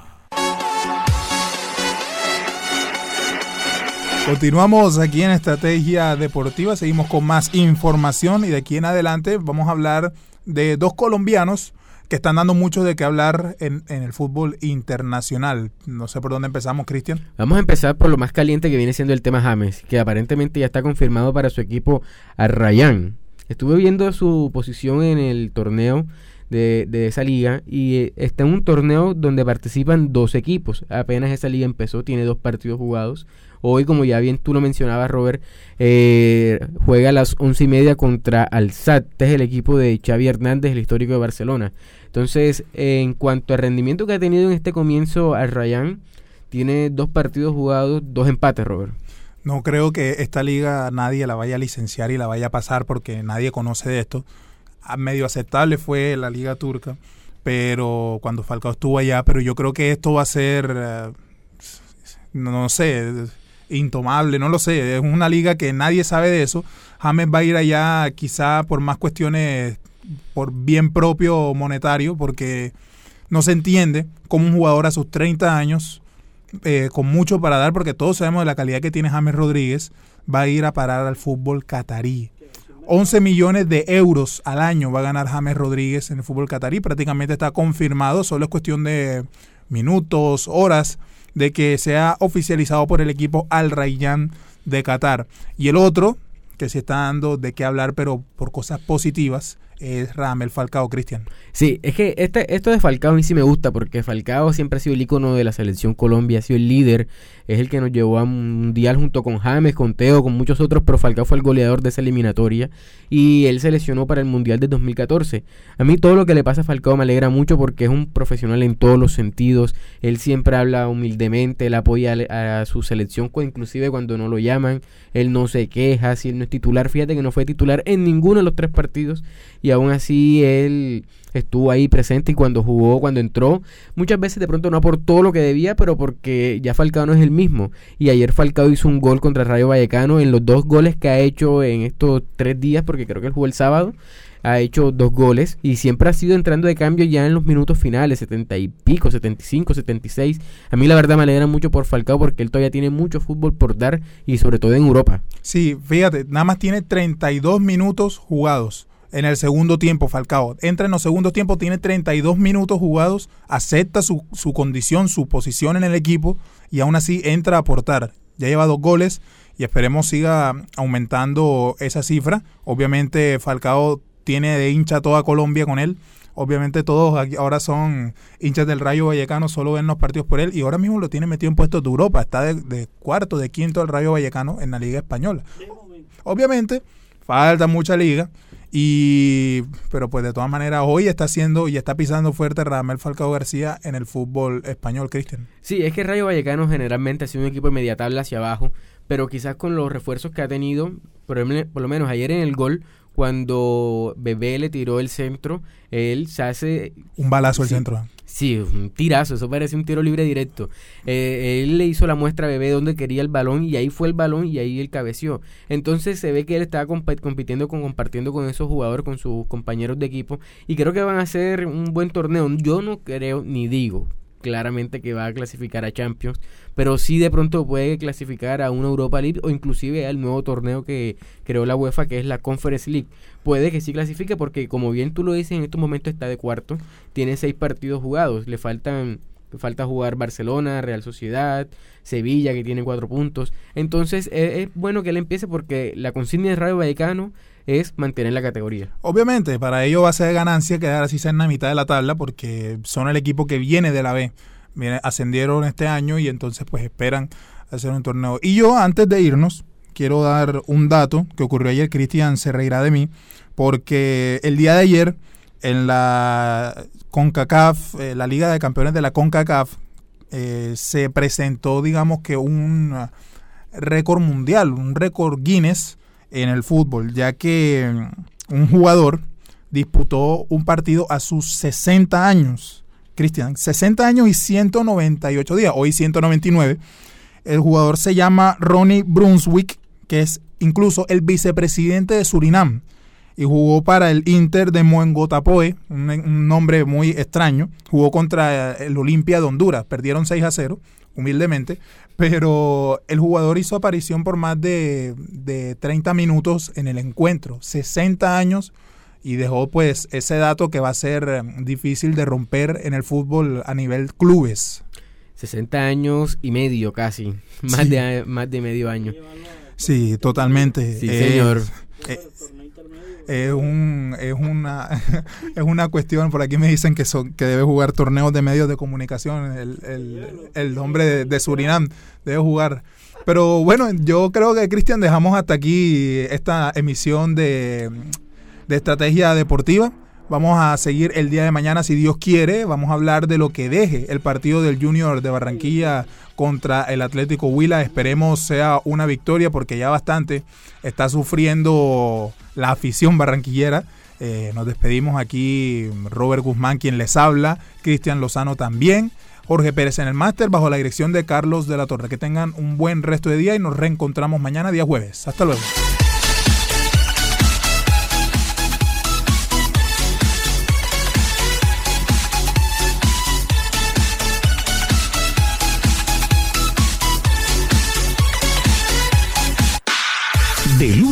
Continuamos 4.25 4.99
aquí 4.99 5.23
en 5.23 5.31
Estrategia 5.31 6.15
Deportiva, 6.15 6.75
seguimos 6.75 7.07
con 7.07 7.25
más 7.25 7.53
información 7.55 8.45
y 8.45 8.49
de 8.49 8.57
aquí 8.57 8.77
en 8.77 8.85
adelante 8.85 9.37
vamos 9.37 9.67
a 9.67 9.71
hablar 9.71 10.13
de 10.45 10.77
dos 10.77 10.93
colombianos 10.93 11.73
que 12.07 12.17
están 12.17 12.35
dando 12.35 12.53
mucho 12.53 12.83
de 12.83 12.95
qué 12.95 13.03
hablar 13.03 13.55
en, 13.59 13.83
en 13.87 14.03
el 14.03 14.13
fútbol 14.13 14.57
internacional. 14.61 15.71
No 15.87 16.07
sé 16.07 16.21
por 16.21 16.31
dónde 16.31 16.45
empezamos, 16.45 16.85
Cristian. 16.85 17.19
Vamos 17.37 17.55
a 17.55 17.59
empezar 17.59 17.95
por 17.95 18.09
lo 18.09 18.17
más 18.17 18.31
caliente 18.31 18.69
que 18.69 18.77
viene 18.77 18.93
siendo 18.93 19.13
el 19.13 19.23
tema 19.23 19.41
James, 19.41 19.83
que 19.89 19.99
aparentemente 19.99 20.59
ya 20.59 20.67
está 20.67 20.83
confirmado 20.83 21.33
para 21.33 21.49
su 21.49 21.59
equipo 21.59 22.03
Arrayán. 22.37 23.17
Estuve 23.49 23.75
viendo 23.75 24.11
su 24.13 24.51
posición 24.53 25.03
en 25.03 25.17
el 25.17 25.51
torneo 25.51 26.05
de, 26.51 26.85
de 26.87 27.07
esa 27.07 27.23
liga 27.23 27.63
y 27.65 27.95
eh, 27.95 28.13
está 28.17 28.43
en 28.43 28.53
un 28.53 28.63
torneo 28.63 29.13
donde 29.15 29.43
participan 29.43 30.13
dos 30.13 30.35
equipos. 30.35 30.85
Apenas 30.89 31.31
esa 31.31 31.49
liga 31.49 31.65
empezó, 31.65 32.03
tiene 32.03 32.25
dos 32.25 32.37
partidos 32.37 32.77
jugados. 32.77 33.25
Hoy, 33.61 33.85
como 33.85 34.03
ya 34.05 34.19
bien 34.19 34.37
tú 34.37 34.53
lo 34.53 34.59
mencionabas, 34.59 35.09
Robert, 35.09 35.41
eh, 35.79 36.59
juega 36.85 37.09
a 37.09 37.11
las 37.11 37.35
once 37.39 37.63
y 37.63 37.67
media 37.67 37.95
contra 37.95 38.43
Alsat, 38.43 39.05
este 39.11 39.25
es 39.25 39.31
el 39.31 39.41
equipo 39.41 39.77
de 39.77 39.99
Xavi 40.03 40.27
Hernández, 40.27 40.73
el 40.73 40.79
histórico 40.79 41.13
de 41.13 41.19
Barcelona. 41.19 41.71
Entonces, 42.07 42.65
en 42.73 43.13
cuanto 43.13 43.53
al 43.53 43.59
rendimiento 43.59 44.05
que 44.05 44.13
ha 44.13 44.19
tenido 44.19 44.49
en 44.49 44.51
este 44.51 44.73
comienzo 44.73 45.35
al 45.35 45.51
Rayán, 45.51 46.01
tiene 46.49 46.89
dos 46.89 47.09
partidos 47.09 47.53
jugados, 47.53 48.01
dos 48.03 48.27
empates, 48.27 48.65
Robert. 48.65 48.93
No 49.43 49.63
creo 49.63 49.91
que 49.91 50.17
esta 50.19 50.43
liga 50.43 50.89
nadie 50.91 51.25
la 51.25 51.35
vaya 51.35 51.55
a 51.55 51.59
licenciar 51.59 52.11
y 52.11 52.17
la 52.17 52.27
vaya 52.27 52.47
a 52.47 52.51
pasar 52.51 52.85
porque 52.85 53.23
nadie 53.23 53.51
conoce 53.51 53.89
de 53.89 53.99
esto. 53.99 54.25
Medio 54.97 55.25
aceptable 55.25 55.77
fue 55.77 56.17
la 56.17 56.29
liga 56.29 56.55
turca, 56.55 56.97
pero 57.43 58.19
cuando 58.21 58.43
Falcao 58.43 58.71
estuvo 58.71 58.97
allá, 58.97 59.23
pero 59.23 59.41
yo 59.41 59.55
creo 59.55 59.73
que 59.73 59.91
esto 59.91 60.13
va 60.13 60.23
a 60.23 60.25
ser, 60.25 60.73
eh, 60.75 61.11
no, 62.33 62.51
no 62.51 62.69
sé, 62.69 63.27
intomable, 63.69 64.39
no 64.39 64.49
lo 64.49 64.59
sé. 64.59 64.95
Es 64.95 65.01
una 65.01 65.29
liga 65.29 65.55
que 65.55 65.73
nadie 65.73 66.03
sabe 66.03 66.29
de 66.29 66.43
eso. 66.43 66.63
James 66.99 67.27
va 67.33 67.39
a 67.39 67.43
ir 67.43 67.55
allá 67.55 68.11
quizá 68.11 68.63
por 68.63 68.79
más 68.81 68.97
cuestiones, 68.97 69.77
por 70.33 70.51
bien 70.51 70.91
propio 70.91 71.53
monetario, 71.53 72.15
porque 72.15 72.73
no 73.29 73.41
se 73.41 73.53
entiende 73.53 74.07
cómo 74.27 74.47
un 74.47 74.53
jugador 74.53 74.85
a 74.85 74.91
sus 74.91 75.09
30 75.09 75.57
años, 75.57 76.01
eh, 76.63 76.89
con 76.91 77.07
mucho 77.07 77.39
para 77.39 77.57
dar, 77.57 77.73
porque 77.73 77.93
todos 77.93 78.17
sabemos 78.17 78.41
de 78.41 78.45
la 78.45 78.55
calidad 78.55 78.81
que 78.81 78.91
tiene 78.91 79.09
James 79.09 79.33
Rodríguez, 79.33 79.91
va 80.33 80.41
a 80.41 80.47
ir 80.47 80.65
a 80.65 80.73
parar 80.73 81.07
al 81.07 81.15
fútbol 81.15 81.65
catarí. 81.65 82.29
11 82.93 83.21
millones 83.21 83.69
de 83.69 83.85
euros 83.87 84.41
al 84.43 84.59
año 84.59 84.91
va 84.91 84.99
a 84.99 85.03
ganar 85.03 85.25
James 85.25 85.55
Rodríguez 85.55 86.11
en 86.11 86.17
el 86.17 86.25
fútbol 86.25 86.49
catarí. 86.49 86.81
Prácticamente 86.81 87.31
está 87.31 87.51
confirmado, 87.51 88.25
solo 88.25 88.43
es 88.43 88.49
cuestión 88.49 88.83
de 88.83 89.23
minutos, 89.69 90.49
horas, 90.49 90.99
de 91.33 91.53
que 91.53 91.77
sea 91.77 92.17
oficializado 92.19 92.85
por 92.87 92.99
el 92.99 93.09
equipo 93.09 93.47
Al 93.49 93.71
Rayyan 93.71 94.31
de 94.65 94.83
Qatar. 94.83 95.25
Y 95.57 95.69
el 95.69 95.77
otro, 95.77 96.17
que 96.57 96.67
se 96.67 96.79
está 96.79 96.95
dando 96.95 97.37
de 97.37 97.53
qué 97.53 97.63
hablar, 97.63 97.93
pero 97.93 98.25
por 98.35 98.51
cosas 98.51 98.81
positivas, 98.81 99.57
es 99.81 100.15
Ramel 100.15 100.49
Falcao 100.49 100.87
Cristian. 100.87 101.23
Sí, 101.51 101.79
es 101.81 101.95
que 101.95 102.13
este, 102.17 102.53
esto 102.53 102.69
de 102.69 102.79
Falcao 102.79 103.11
a 103.11 103.15
mí 103.15 103.23
sí 103.23 103.33
me 103.33 103.41
gusta 103.41 103.71
porque 103.71 104.03
Falcao 104.03 104.53
siempre 104.53 104.77
ha 104.77 104.79
sido 104.79 104.93
el 104.93 105.01
icono 105.01 105.35
de 105.35 105.43
la 105.43 105.51
selección 105.51 105.93
Colombia, 105.93 106.39
ha 106.39 106.41
sido 106.41 106.57
el 106.57 106.67
líder, 106.67 107.07
es 107.47 107.59
el 107.59 107.69
que 107.69 107.81
nos 107.81 107.91
llevó 107.91 108.19
a 108.19 108.25
mundial 108.25 108.95
junto 108.95 109.23
con 109.23 109.39
James, 109.39 109.73
con 109.73 109.95
Teo, 109.95 110.23
con 110.23 110.33
muchos 110.33 110.61
otros, 110.61 110.83
pero 110.85 110.97
Falcao 110.97 111.25
fue 111.25 111.37
el 111.37 111.43
goleador 111.43 111.81
de 111.81 111.89
esa 111.89 112.01
eliminatoria 112.01 112.69
y 113.09 113.47
él 113.47 113.59
se 113.59 113.71
lesionó 113.71 114.07
para 114.07 114.21
el 114.21 114.27
mundial 114.27 114.59
de 114.59 114.67
2014. 114.67 115.43
A 115.77 115.83
mí 115.83 115.97
todo 115.97 116.15
lo 116.15 116.25
que 116.25 116.35
le 116.35 116.43
pasa 116.43 116.61
a 116.61 116.63
Falcao 116.63 116.95
me 116.95 117.03
alegra 117.03 117.29
mucho 117.29 117.57
porque 117.57 117.85
es 117.85 117.89
un 117.89 118.05
profesional 118.05 118.63
en 118.63 118.75
todos 118.75 118.99
los 118.99 119.13
sentidos, 119.13 119.75
él 120.01 120.17
siempre 120.17 120.55
habla 120.55 120.87
humildemente, 120.87 121.65
él 121.65 121.73
apoya 121.73 122.15
a, 122.29 122.61
a 122.61 122.65
su 122.65 122.83
selección, 122.83 123.31
inclusive 123.35 123.89
cuando 123.89 124.17
no 124.17 124.27
lo 124.27 124.37
llaman, 124.37 124.81
él 125.13 125.31
no 125.31 125.47
se 125.47 125.67
queja, 125.67 126.15
si 126.15 126.29
él 126.29 126.37
no 126.37 126.43
es 126.43 126.49
titular, 126.49 126.89
fíjate 126.89 127.15
que 127.15 127.23
no 127.23 127.31
fue 127.31 127.45
titular 127.45 127.81
en 127.85 128.03
ninguno 128.03 128.37
de 128.37 128.43
los 128.43 128.55
tres 128.55 128.69
partidos 128.69 129.23
y 129.61 129.70
aún 129.71 129.91
así 129.91 130.43
él 130.43 131.05
estuvo 131.33 131.71
ahí 131.71 131.87
presente 131.87 132.31
y 132.31 132.35
cuando 132.35 132.63
jugó, 132.63 132.99
cuando 132.99 133.19
entró, 133.19 133.61
muchas 133.95 134.19
veces 134.19 134.39
de 134.39 134.47
pronto 134.47 134.69
no 134.69 134.77
aportó 134.77 135.23
lo 135.23 135.31
que 135.31 135.39
debía, 135.39 135.75
pero 135.75 135.97
porque 135.97 136.59
ya 136.61 136.73
Falcao 136.73 137.05
no 137.05 137.13
es 137.13 137.21
el 137.21 137.31
mismo. 137.31 137.71
Y 137.99 138.09
ayer 138.09 138.31
Falcao 138.31 138.69
hizo 138.69 138.87
un 138.87 138.99
gol 138.99 139.21
contra 139.21 139.43
Rayo 139.43 139.67
Vallecano 139.67 140.19
en 140.19 140.31
los 140.31 140.45
dos 140.45 140.65
goles 140.65 140.95
que 140.95 141.09
ha 141.09 141.19
hecho 141.19 141.63
en 141.63 141.81
estos 141.81 142.23
tres 142.35 142.59
días, 142.59 142.83
porque 142.83 143.05
creo 143.05 143.21
que 143.21 143.27
él 143.27 143.33
jugó 143.33 143.45
el 143.45 143.53
sábado. 143.53 143.93
Ha 144.43 144.59
hecho 144.59 144.91
dos 144.91 145.11
goles 145.11 145.59
y 145.61 145.75
siempre 145.75 146.09
ha 146.09 146.13
sido 146.13 146.33
entrando 146.33 146.67
de 146.67 146.73
cambio 146.73 147.05
ya 147.05 147.27
en 147.27 147.35
los 147.35 147.45
minutos 147.45 147.77
finales, 147.77 148.17
70 148.17 148.57
y 148.57 148.69
pico, 148.69 149.11
75, 149.11 149.75
76. 149.75 150.39
A 150.71 150.77
mí 150.77 150.87
la 150.87 150.95
verdad 150.95 151.15
me 151.15 151.23
alegra 151.23 151.45
mucho 151.45 151.69
por 151.69 151.85
Falcao 151.85 152.17
porque 152.17 152.41
él 152.41 152.49
todavía 152.49 152.71
tiene 152.71 152.89
mucho 152.89 153.19
fútbol 153.19 153.53
por 153.53 153.77
dar 153.77 154.01
y 154.25 154.39
sobre 154.39 154.57
todo 154.57 154.73
en 154.73 154.81
Europa. 154.81 155.21
Sí, 155.43 155.77
fíjate, 155.83 156.25
nada 156.27 156.43
más 156.43 156.57
tiene 156.57 156.81
32 156.81 157.61
minutos 157.61 158.17
jugados 158.17 158.87
en 159.11 159.25
el 159.25 159.37
segundo 159.37 159.77
tiempo, 159.77 160.07
Falcao. 160.07 160.55
Entra 160.61 160.85
en 160.85 160.91
los 160.91 161.01
segundos 161.01 161.33
tiempos, 161.33 161.57
tiene 161.57 161.77
32 161.77 162.37
minutos 162.37 162.79
jugados, 162.79 163.29
acepta 163.47 164.01
su, 164.01 164.25
su 164.31 164.53
condición, 164.53 165.09
su 165.09 165.27
posición 165.27 165.77
en 165.77 165.83
el 165.83 165.95
equipo 165.95 166.37
y 166.69 166.79
aún 166.79 166.95
así 166.95 167.21
entra 167.23 167.57
a 167.57 167.59
aportar. 167.61 168.13
Ya 168.37 168.47
lleva 168.47 168.65
dos 168.65 168.79
goles 168.79 169.21
y 169.57 169.63
esperemos 169.63 170.07
siga 170.07 170.53
aumentando 170.77 171.75
esa 171.79 172.03
cifra. 172.03 172.43
Obviamente 172.63 173.37
Falcao 173.39 174.01
tiene 174.23 174.57
de 174.57 174.71
hincha 174.71 175.01
toda 175.01 175.23
Colombia 175.23 175.65
con 175.65 175.79
él. 175.79 175.97
Obviamente 176.33 176.83
todos 176.83 177.19
aquí 177.19 177.35
ahora 177.35 177.59
son 177.59 178.15
hinchas 178.39 178.65
del 178.65 178.79
Rayo 178.79 179.07
Vallecano, 179.07 179.49
solo 179.49 179.73
ven 179.73 179.85
los 179.85 179.97
partidos 179.97 180.27
por 180.27 180.39
él 180.39 180.51
y 180.55 180.61
ahora 180.61 180.77
mismo 180.77 180.99
lo 180.99 181.09
tiene 181.09 181.27
metido 181.27 181.49
en 181.49 181.55
puestos 181.55 181.83
de 181.83 181.89
Europa. 181.89 182.21
Está 182.21 182.41
de, 182.41 182.55
de 182.55 182.87
cuarto, 182.99 183.37
de 183.37 183.49
quinto 183.49 183.81
del 183.81 183.89
Rayo 183.89 184.13
Vallecano 184.13 184.61
en 184.61 184.71
la 184.71 184.79
Liga 184.79 184.99
Española. 184.99 185.43
Obviamente 186.23 186.81
falta 187.25 187.67
mucha 187.67 187.97
liga, 187.97 188.29
y 188.71 189.63
pero 189.91 190.09
pues 190.09 190.23
de 190.23 190.33
todas 190.33 190.49
maneras 190.49 190.83
hoy 190.85 191.07
está 191.07 191.25
haciendo 191.25 191.67
y 191.67 191.77
está 191.77 191.95
pisando 191.95 192.31
fuerte 192.31 192.63
Ramel 192.63 192.99
Falcao 192.99 193.31
García 193.31 193.79
en 193.83 193.95
el 193.95 194.05
fútbol 194.05 194.61
español, 194.65 195.09
Cristian. 195.09 195.47
Sí, 195.61 195.81
es 195.83 195.93
que 195.93 196.03
Rayo 196.03 196.25
Vallecano 196.25 196.67
generalmente 196.69 197.25
ha 197.25 197.27
sido 197.27 197.43
un 197.43 197.49
equipo 197.49 197.67
de 197.67 197.73
media 197.73 197.97
tabla 197.97 198.21
hacia 198.21 198.37
abajo, 198.37 198.71
pero 199.07 199.27
quizás 199.27 199.55
con 199.55 199.75
los 199.75 199.91
refuerzos 199.91 200.31
que 200.31 200.41
ha 200.41 200.47
tenido, 200.47 200.93
por, 201.25 201.37
por 201.69 201.81
lo 201.81 201.87
menos 201.87 202.09
ayer 202.09 202.31
en 202.31 202.39
el 202.39 202.55
gol 202.55 202.83
cuando 203.13 204.13
Bebé 204.17 204.57
le 204.57 204.69
tiró 204.69 204.99
el 204.99 205.09
centro, 205.09 205.61
él 205.91 206.27
se 206.27 206.43
hace... 206.43 206.93
Un 207.17 207.29
balazo 207.29 207.63
al 207.63 207.67
sí, 207.67 207.75
centro. 207.75 208.07
Sí, 208.31 208.57
un 208.57 208.89
tirazo, 208.91 209.35
eso 209.35 209.49
parece 209.49 209.75
un 209.75 209.83
tiro 209.83 210.01
libre 210.01 210.23
directo. 210.23 210.69
Eh, 211.05 211.63
él 211.63 211.77
le 211.77 211.85
hizo 211.85 212.07
la 212.07 212.15
muestra 212.15 212.47
a 212.47 212.49
Bebé 212.49 212.71
donde 212.71 212.95
quería 212.95 213.21
el 213.21 213.27
balón 213.27 213.65
y 213.65 213.75
ahí 213.75 213.89
fue 213.89 214.07
el 214.07 214.13
balón 214.13 214.47
y 214.47 214.57
ahí 214.57 214.79
él 214.79 214.89
cabeció. 214.89 215.41
Entonces 215.67 216.17
se 216.17 216.31
ve 216.31 216.45
que 216.45 216.55
él 216.55 216.61
estaba 216.61 216.85
comp 216.85 217.11
compitiendo 217.19 217.67
con, 217.67 217.81
compartiendo 217.81 218.31
con 218.31 218.47
esos 218.47 218.69
jugadores, 218.69 219.03
con 219.03 219.17
sus 219.17 219.45
compañeros 219.47 219.99
de 219.99 220.05
equipo 220.05 220.39
y 220.65 220.77
creo 220.77 220.93
que 220.93 221.03
van 221.03 221.17
a 221.17 221.23
hacer 221.23 221.67
un 221.67 221.93
buen 221.93 222.09
torneo. 222.09 222.47
Yo 222.57 222.81
no 222.81 222.99
creo 222.99 223.43
ni 223.43 223.67
digo 223.67 224.07
claramente 224.41 225.01
que 225.01 225.13
va 225.13 225.25
a 225.25 225.33
clasificar 225.33 225.85
a 225.85 225.91
Champions, 225.91 226.39
pero 226.75 226.97
sí 226.97 227.19
de 227.19 227.31
pronto 227.31 227.65
puede 227.65 227.97
clasificar 227.97 228.61
a 228.61 228.71
una 228.71 228.87
Europa 228.87 229.21
League 229.21 229.39
o 229.43 229.49
inclusive 229.49 230.05
al 230.05 230.19
nuevo 230.19 230.43
torneo 230.43 230.83
que 230.83 231.17
creó 231.43 231.65
la 231.65 231.75
UEFA, 231.75 232.07
que 232.07 232.19
es 232.19 232.25
la 232.25 232.39
Conference 232.39 232.89
League. 232.89 233.07
Puede 233.43 233.71
que 233.71 233.81
sí 233.81 233.93
clasifique 233.93 234.37
porque 234.37 234.67
como 234.67 234.91
bien 234.91 235.13
tú 235.13 235.23
lo 235.23 235.33
dices, 235.33 235.53
en 235.53 235.63
estos 235.63 235.79
momentos 235.79 236.13
está 236.13 236.27
de 236.27 236.37
cuarto, 236.37 236.77
tiene 237.13 237.37
seis 237.37 237.53
partidos 237.53 238.01
jugados, 238.01 238.47
le 238.47 238.57
faltan 238.57 239.19
falta 239.57 239.85
jugar 239.85 240.15
Barcelona, 240.15 240.81
Real 240.81 241.03
Sociedad, 241.03 241.67
Sevilla 242.03 242.53
que 242.53 242.63
tiene 242.63 242.83
cuatro 242.83 243.07
puntos. 243.07 243.53
Entonces 243.75 244.29
es, 244.31 244.57
es 244.57 244.69
bueno 244.75 245.03
que 245.03 245.09
él 245.09 245.17
empiece 245.17 245.47
porque 245.47 245.93
la 245.95 246.11
consigna 246.11 246.49
de 246.49 246.55
Radio 246.55 246.77
Vallecano 246.77 247.31
es 247.67 247.93
mantener 247.97 248.33
la 248.33 248.41
categoría. 248.41 248.89
Obviamente, 249.01 249.59
para 249.59 249.85
ello 249.85 250.01
va 250.01 250.09
a 250.09 250.13
ser 250.13 250.33
ganancia 250.33 250.79
quedar 250.79 251.03
así 251.03 251.17
en 251.27 251.37
la 251.37 251.47
mitad 251.47 251.69
de 251.69 251.75
la 251.75 251.85
tabla 251.85 252.15
porque 252.15 252.79
son 252.83 253.07
el 253.07 253.17
equipo 253.17 253.47
que 253.47 253.57
viene 253.57 253.91
de 253.91 254.03
la 254.03 254.13
B. 254.13 254.31
Ascendieron 255.03 255.63
este 255.63 255.87
año 255.87 256.17
y 256.17 256.27
entonces 256.27 256.65
pues 256.69 256.83
esperan 256.83 257.29
hacer 257.69 257.91
un 257.91 258.03
torneo. 258.03 258.39
Y 258.41 258.55
yo 258.55 258.77
antes 258.77 259.07
de 259.07 259.21
irnos 259.21 259.65
quiero 259.93 260.23
dar 260.23 260.61
un 260.67 260.89
dato 260.89 261.27
que 261.35 261.43
ocurrió 261.43 261.69
ayer, 261.71 261.89
Cristian 261.89 262.37
se 262.37 262.51
reirá 262.51 262.81
de 262.81 262.91
mí, 262.91 263.09
porque 263.55 264.39
el 264.43 264.57
día 264.57 264.73
de 264.75 264.81
ayer 264.81 265.15
en 265.61 265.87
la 265.87 266.85
CONCACAF, 267.09 267.95
eh, 267.99 268.15
la 268.15 268.27
Liga 268.27 268.51
de 268.51 268.59
Campeones 268.59 268.93
de 268.93 269.01
la 269.01 269.11
CONCACAF, 269.11 269.75
eh, 270.31 270.73
se 270.75 271.09
presentó 271.09 271.81
digamos 271.81 272.19
que 272.21 272.37
un 272.37 272.95
récord 273.73 274.21
mundial, 274.21 274.71
un 274.73 274.95
récord 274.95 275.39
Guinness 275.41 275.97
en 276.31 276.49
el 276.49 276.63
fútbol, 276.63 277.13
ya 277.13 277.33
que 277.33 278.07
un 278.49 278.67
jugador 278.67 279.21
disputó 279.69 280.45
un 280.49 280.65
partido 280.65 281.05
a 281.09 281.19
sus 281.19 281.53
60 281.55 282.27
años. 282.27 282.83
Cristian, 283.15 283.57
60 283.57 284.07
años 284.07 284.27
y 284.27 284.33
198 284.33 285.55
días, 285.55 285.73
hoy 285.75 285.91
199. 285.91 286.79
El 287.43 287.59
jugador 287.59 287.97
se 287.97 288.15
llama 288.15 288.57
Ronnie 288.59 289.03
Brunswick, 289.05 289.79
que 290.07 290.21
es 290.21 290.41
incluso 290.59 291.05
el 291.09 291.21
vicepresidente 291.21 292.13
de 292.13 292.25
Surinam 292.25 292.81
y 293.41 293.43
jugó 293.43 293.83
para 293.83 294.11
el 294.11 294.21
Inter 294.27 294.71
de 294.71 294.83
Moengotapoe, 294.83 295.75
un, 295.89 296.11
un, 296.11 296.47
nombre 296.47 296.85
muy 296.85 297.09
extraño. 297.09 297.71
Jugó 297.89 298.11
contra 298.11 298.73
el 298.73 298.95
Olimpia 298.95 299.39
de 299.39 299.47
Honduras, 299.47 299.83
perdieron 299.85 300.27
6 300.27 300.43
a 300.43 300.51
0, 300.51 300.79
humildemente, 301.15 301.79
pero 302.17 303.01
el 303.07 303.19
jugador 303.19 303.57
hizo 303.57 303.75
aparición 303.75 304.23
por 304.23 304.37
más 304.37 304.61
de, 304.61 305.15
de 305.17 305.73
30 305.73 306.13
minutos 306.13 306.71
en 306.75 306.87
el 306.87 306.99
encuentro, 306.99 307.57
60 307.61 308.37
años, 308.37 308.73
y 309.23 309.37
dejó 309.37 309.71
pues 309.71 310.07
ese 310.11 310.35
dato 310.35 310.69
que 310.69 310.79
va 310.79 310.89
a 310.89 310.93
ser 310.93 311.43
difícil 311.63 312.13
de 312.13 312.25
romper 312.25 312.81
en 312.83 312.93
el 312.93 313.01
fútbol 313.01 313.63
a 313.65 313.73
nivel 313.73 314.13
clubes. 314.13 314.83
60 315.33 315.79
años 315.79 316.37
y 316.43 316.51
medio 316.51 316.93
casi, 316.93 317.33
más, 317.63 317.81
sí. 317.81 317.89
de, 317.89 318.23
más 318.23 318.51
de 318.51 318.61
medio 318.61 318.87
año. 318.87 319.15
Sí, 319.77 320.19
totalmente. 320.19 320.99
Sí, 320.99 321.09
eh, 321.09 321.29
señor. 321.29 321.63
Eh, 322.07 322.19
es 323.27 323.53
un 323.53 324.15
es 324.19 324.33
una 324.33 324.89
es 325.55 325.63
una 325.63 325.87
cuestión. 325.87 326.29
Por 326.29 326.41
aquí 326.41 326.57
me 326.57 326.67
dicen 326.67 326.95
que 326.95 327.05
son 327.05 327.33
que 327.33 327.45
debe 327.45 327.63
jugar 327.63 327.91
torneos 327.91 328.33
de 328.33 328.41
medios 328.41 328.67
de 328.67 328.77
comunicación. 328.77 329.57
El, 329.57 329.79
el, 329.83 330.49
el 330.53 330.77
hombre 330.77 331.25
de, 331.25 331.39
Surinam 331.39 331.87
debe 332.25 332.37
jugar. 332.39 332.83
Pero 333.25 333.63
bueno 333.63 333.89
yo 333.91 334.31
creo 334.31 334.53
que 334.55 334.67
Cristian 334.69 334.99
dejamos 334.99 335.37
hasta 335.37 335.53
aquí 335.53 336.25
esta 336.29 336.71
emisión 336.75 337.35
de, 337.35 337.91
de 338.67 338.75
estrategia 338.75 339.35
deportiva 339.35 339.91
Vamos 340.31 340.57
a 340.61 340.77
seguir 340.77 341.11
el 341.15 341.29
día 341.29 341.43
de 341.43 341.51
mañana, 341.51 341.83
si 341.83 341.93
Dios 341.93 342.15
quiere. 342.15 342.63
Vamos 342.63 342.89
a 342.89 342.93
hablar 342.93 343.27
de 343.27 343.37
lo 343.37 343.49
que 343.49 343.67
deje 343.67 344.05
el 344.07 344.21
partido 344.21 344.61
del 344.61 344.81
Junior 344.81 345.21
de 345.21 345.29
Barranquilla 345.29 346.05
contra 346.37 346.83
el 346.83 347.01
Atlético 347.01 347.47
Huila. 347.47 347.81
Esperemos 347.81 348.39
sea 348.39 348.79
una 348.85 349.05
victoria 349.05 349.49
porque 349.49 349.77
ya 349.77 349.89
bastante 349.89 350.43
está 350.83 351.09
sufriendo 351.09 352.31
la 352.55 352.71
afición 352.71 353.17
barranquillera. 353.17 353.83
Eh, 354.21 354.53
nos 354.55 354.65
despedimos 354.65 355.19
aquí, 355.19 355.89
Robert 356.09 356.43
Guzmán, 356.43 356.77
quien 356.77 356.97
les 356.97 357.17
habla, 357.17 357.59
Cristian 357.81 358.21
Lozano 358.21 358.55
también. 358.55 359.11
Jorge 359.47 359.73
Pérez 359.73 359.99
en 359.99 360.07
el 360.07 360.13
máster 360.13 360.47
bajo 360.47 360.69
la 360.69 360.77
dirección 360.77 361.11
de 361.11 361.25
Carlos 361.25 361.67
de 361.67 361.75
la 361.75 361.87
Torre. 361.87 362.07
Que 362.07 362.17
tengan 362.17 362.53
un 362.55 362.77
buen 362.77 363.03
resto 363.03 363.29
de 363.29 363.35
día 363.35 363.53
y 363.53 363.59
nos 363.59 363.75
reencontramos 363.75 364.39
mañana, 364.39 364.71
día 364.71 364.85
jueves. 364.85 365.27
Hasta 365.27 365.43
luego. 365.43 365.59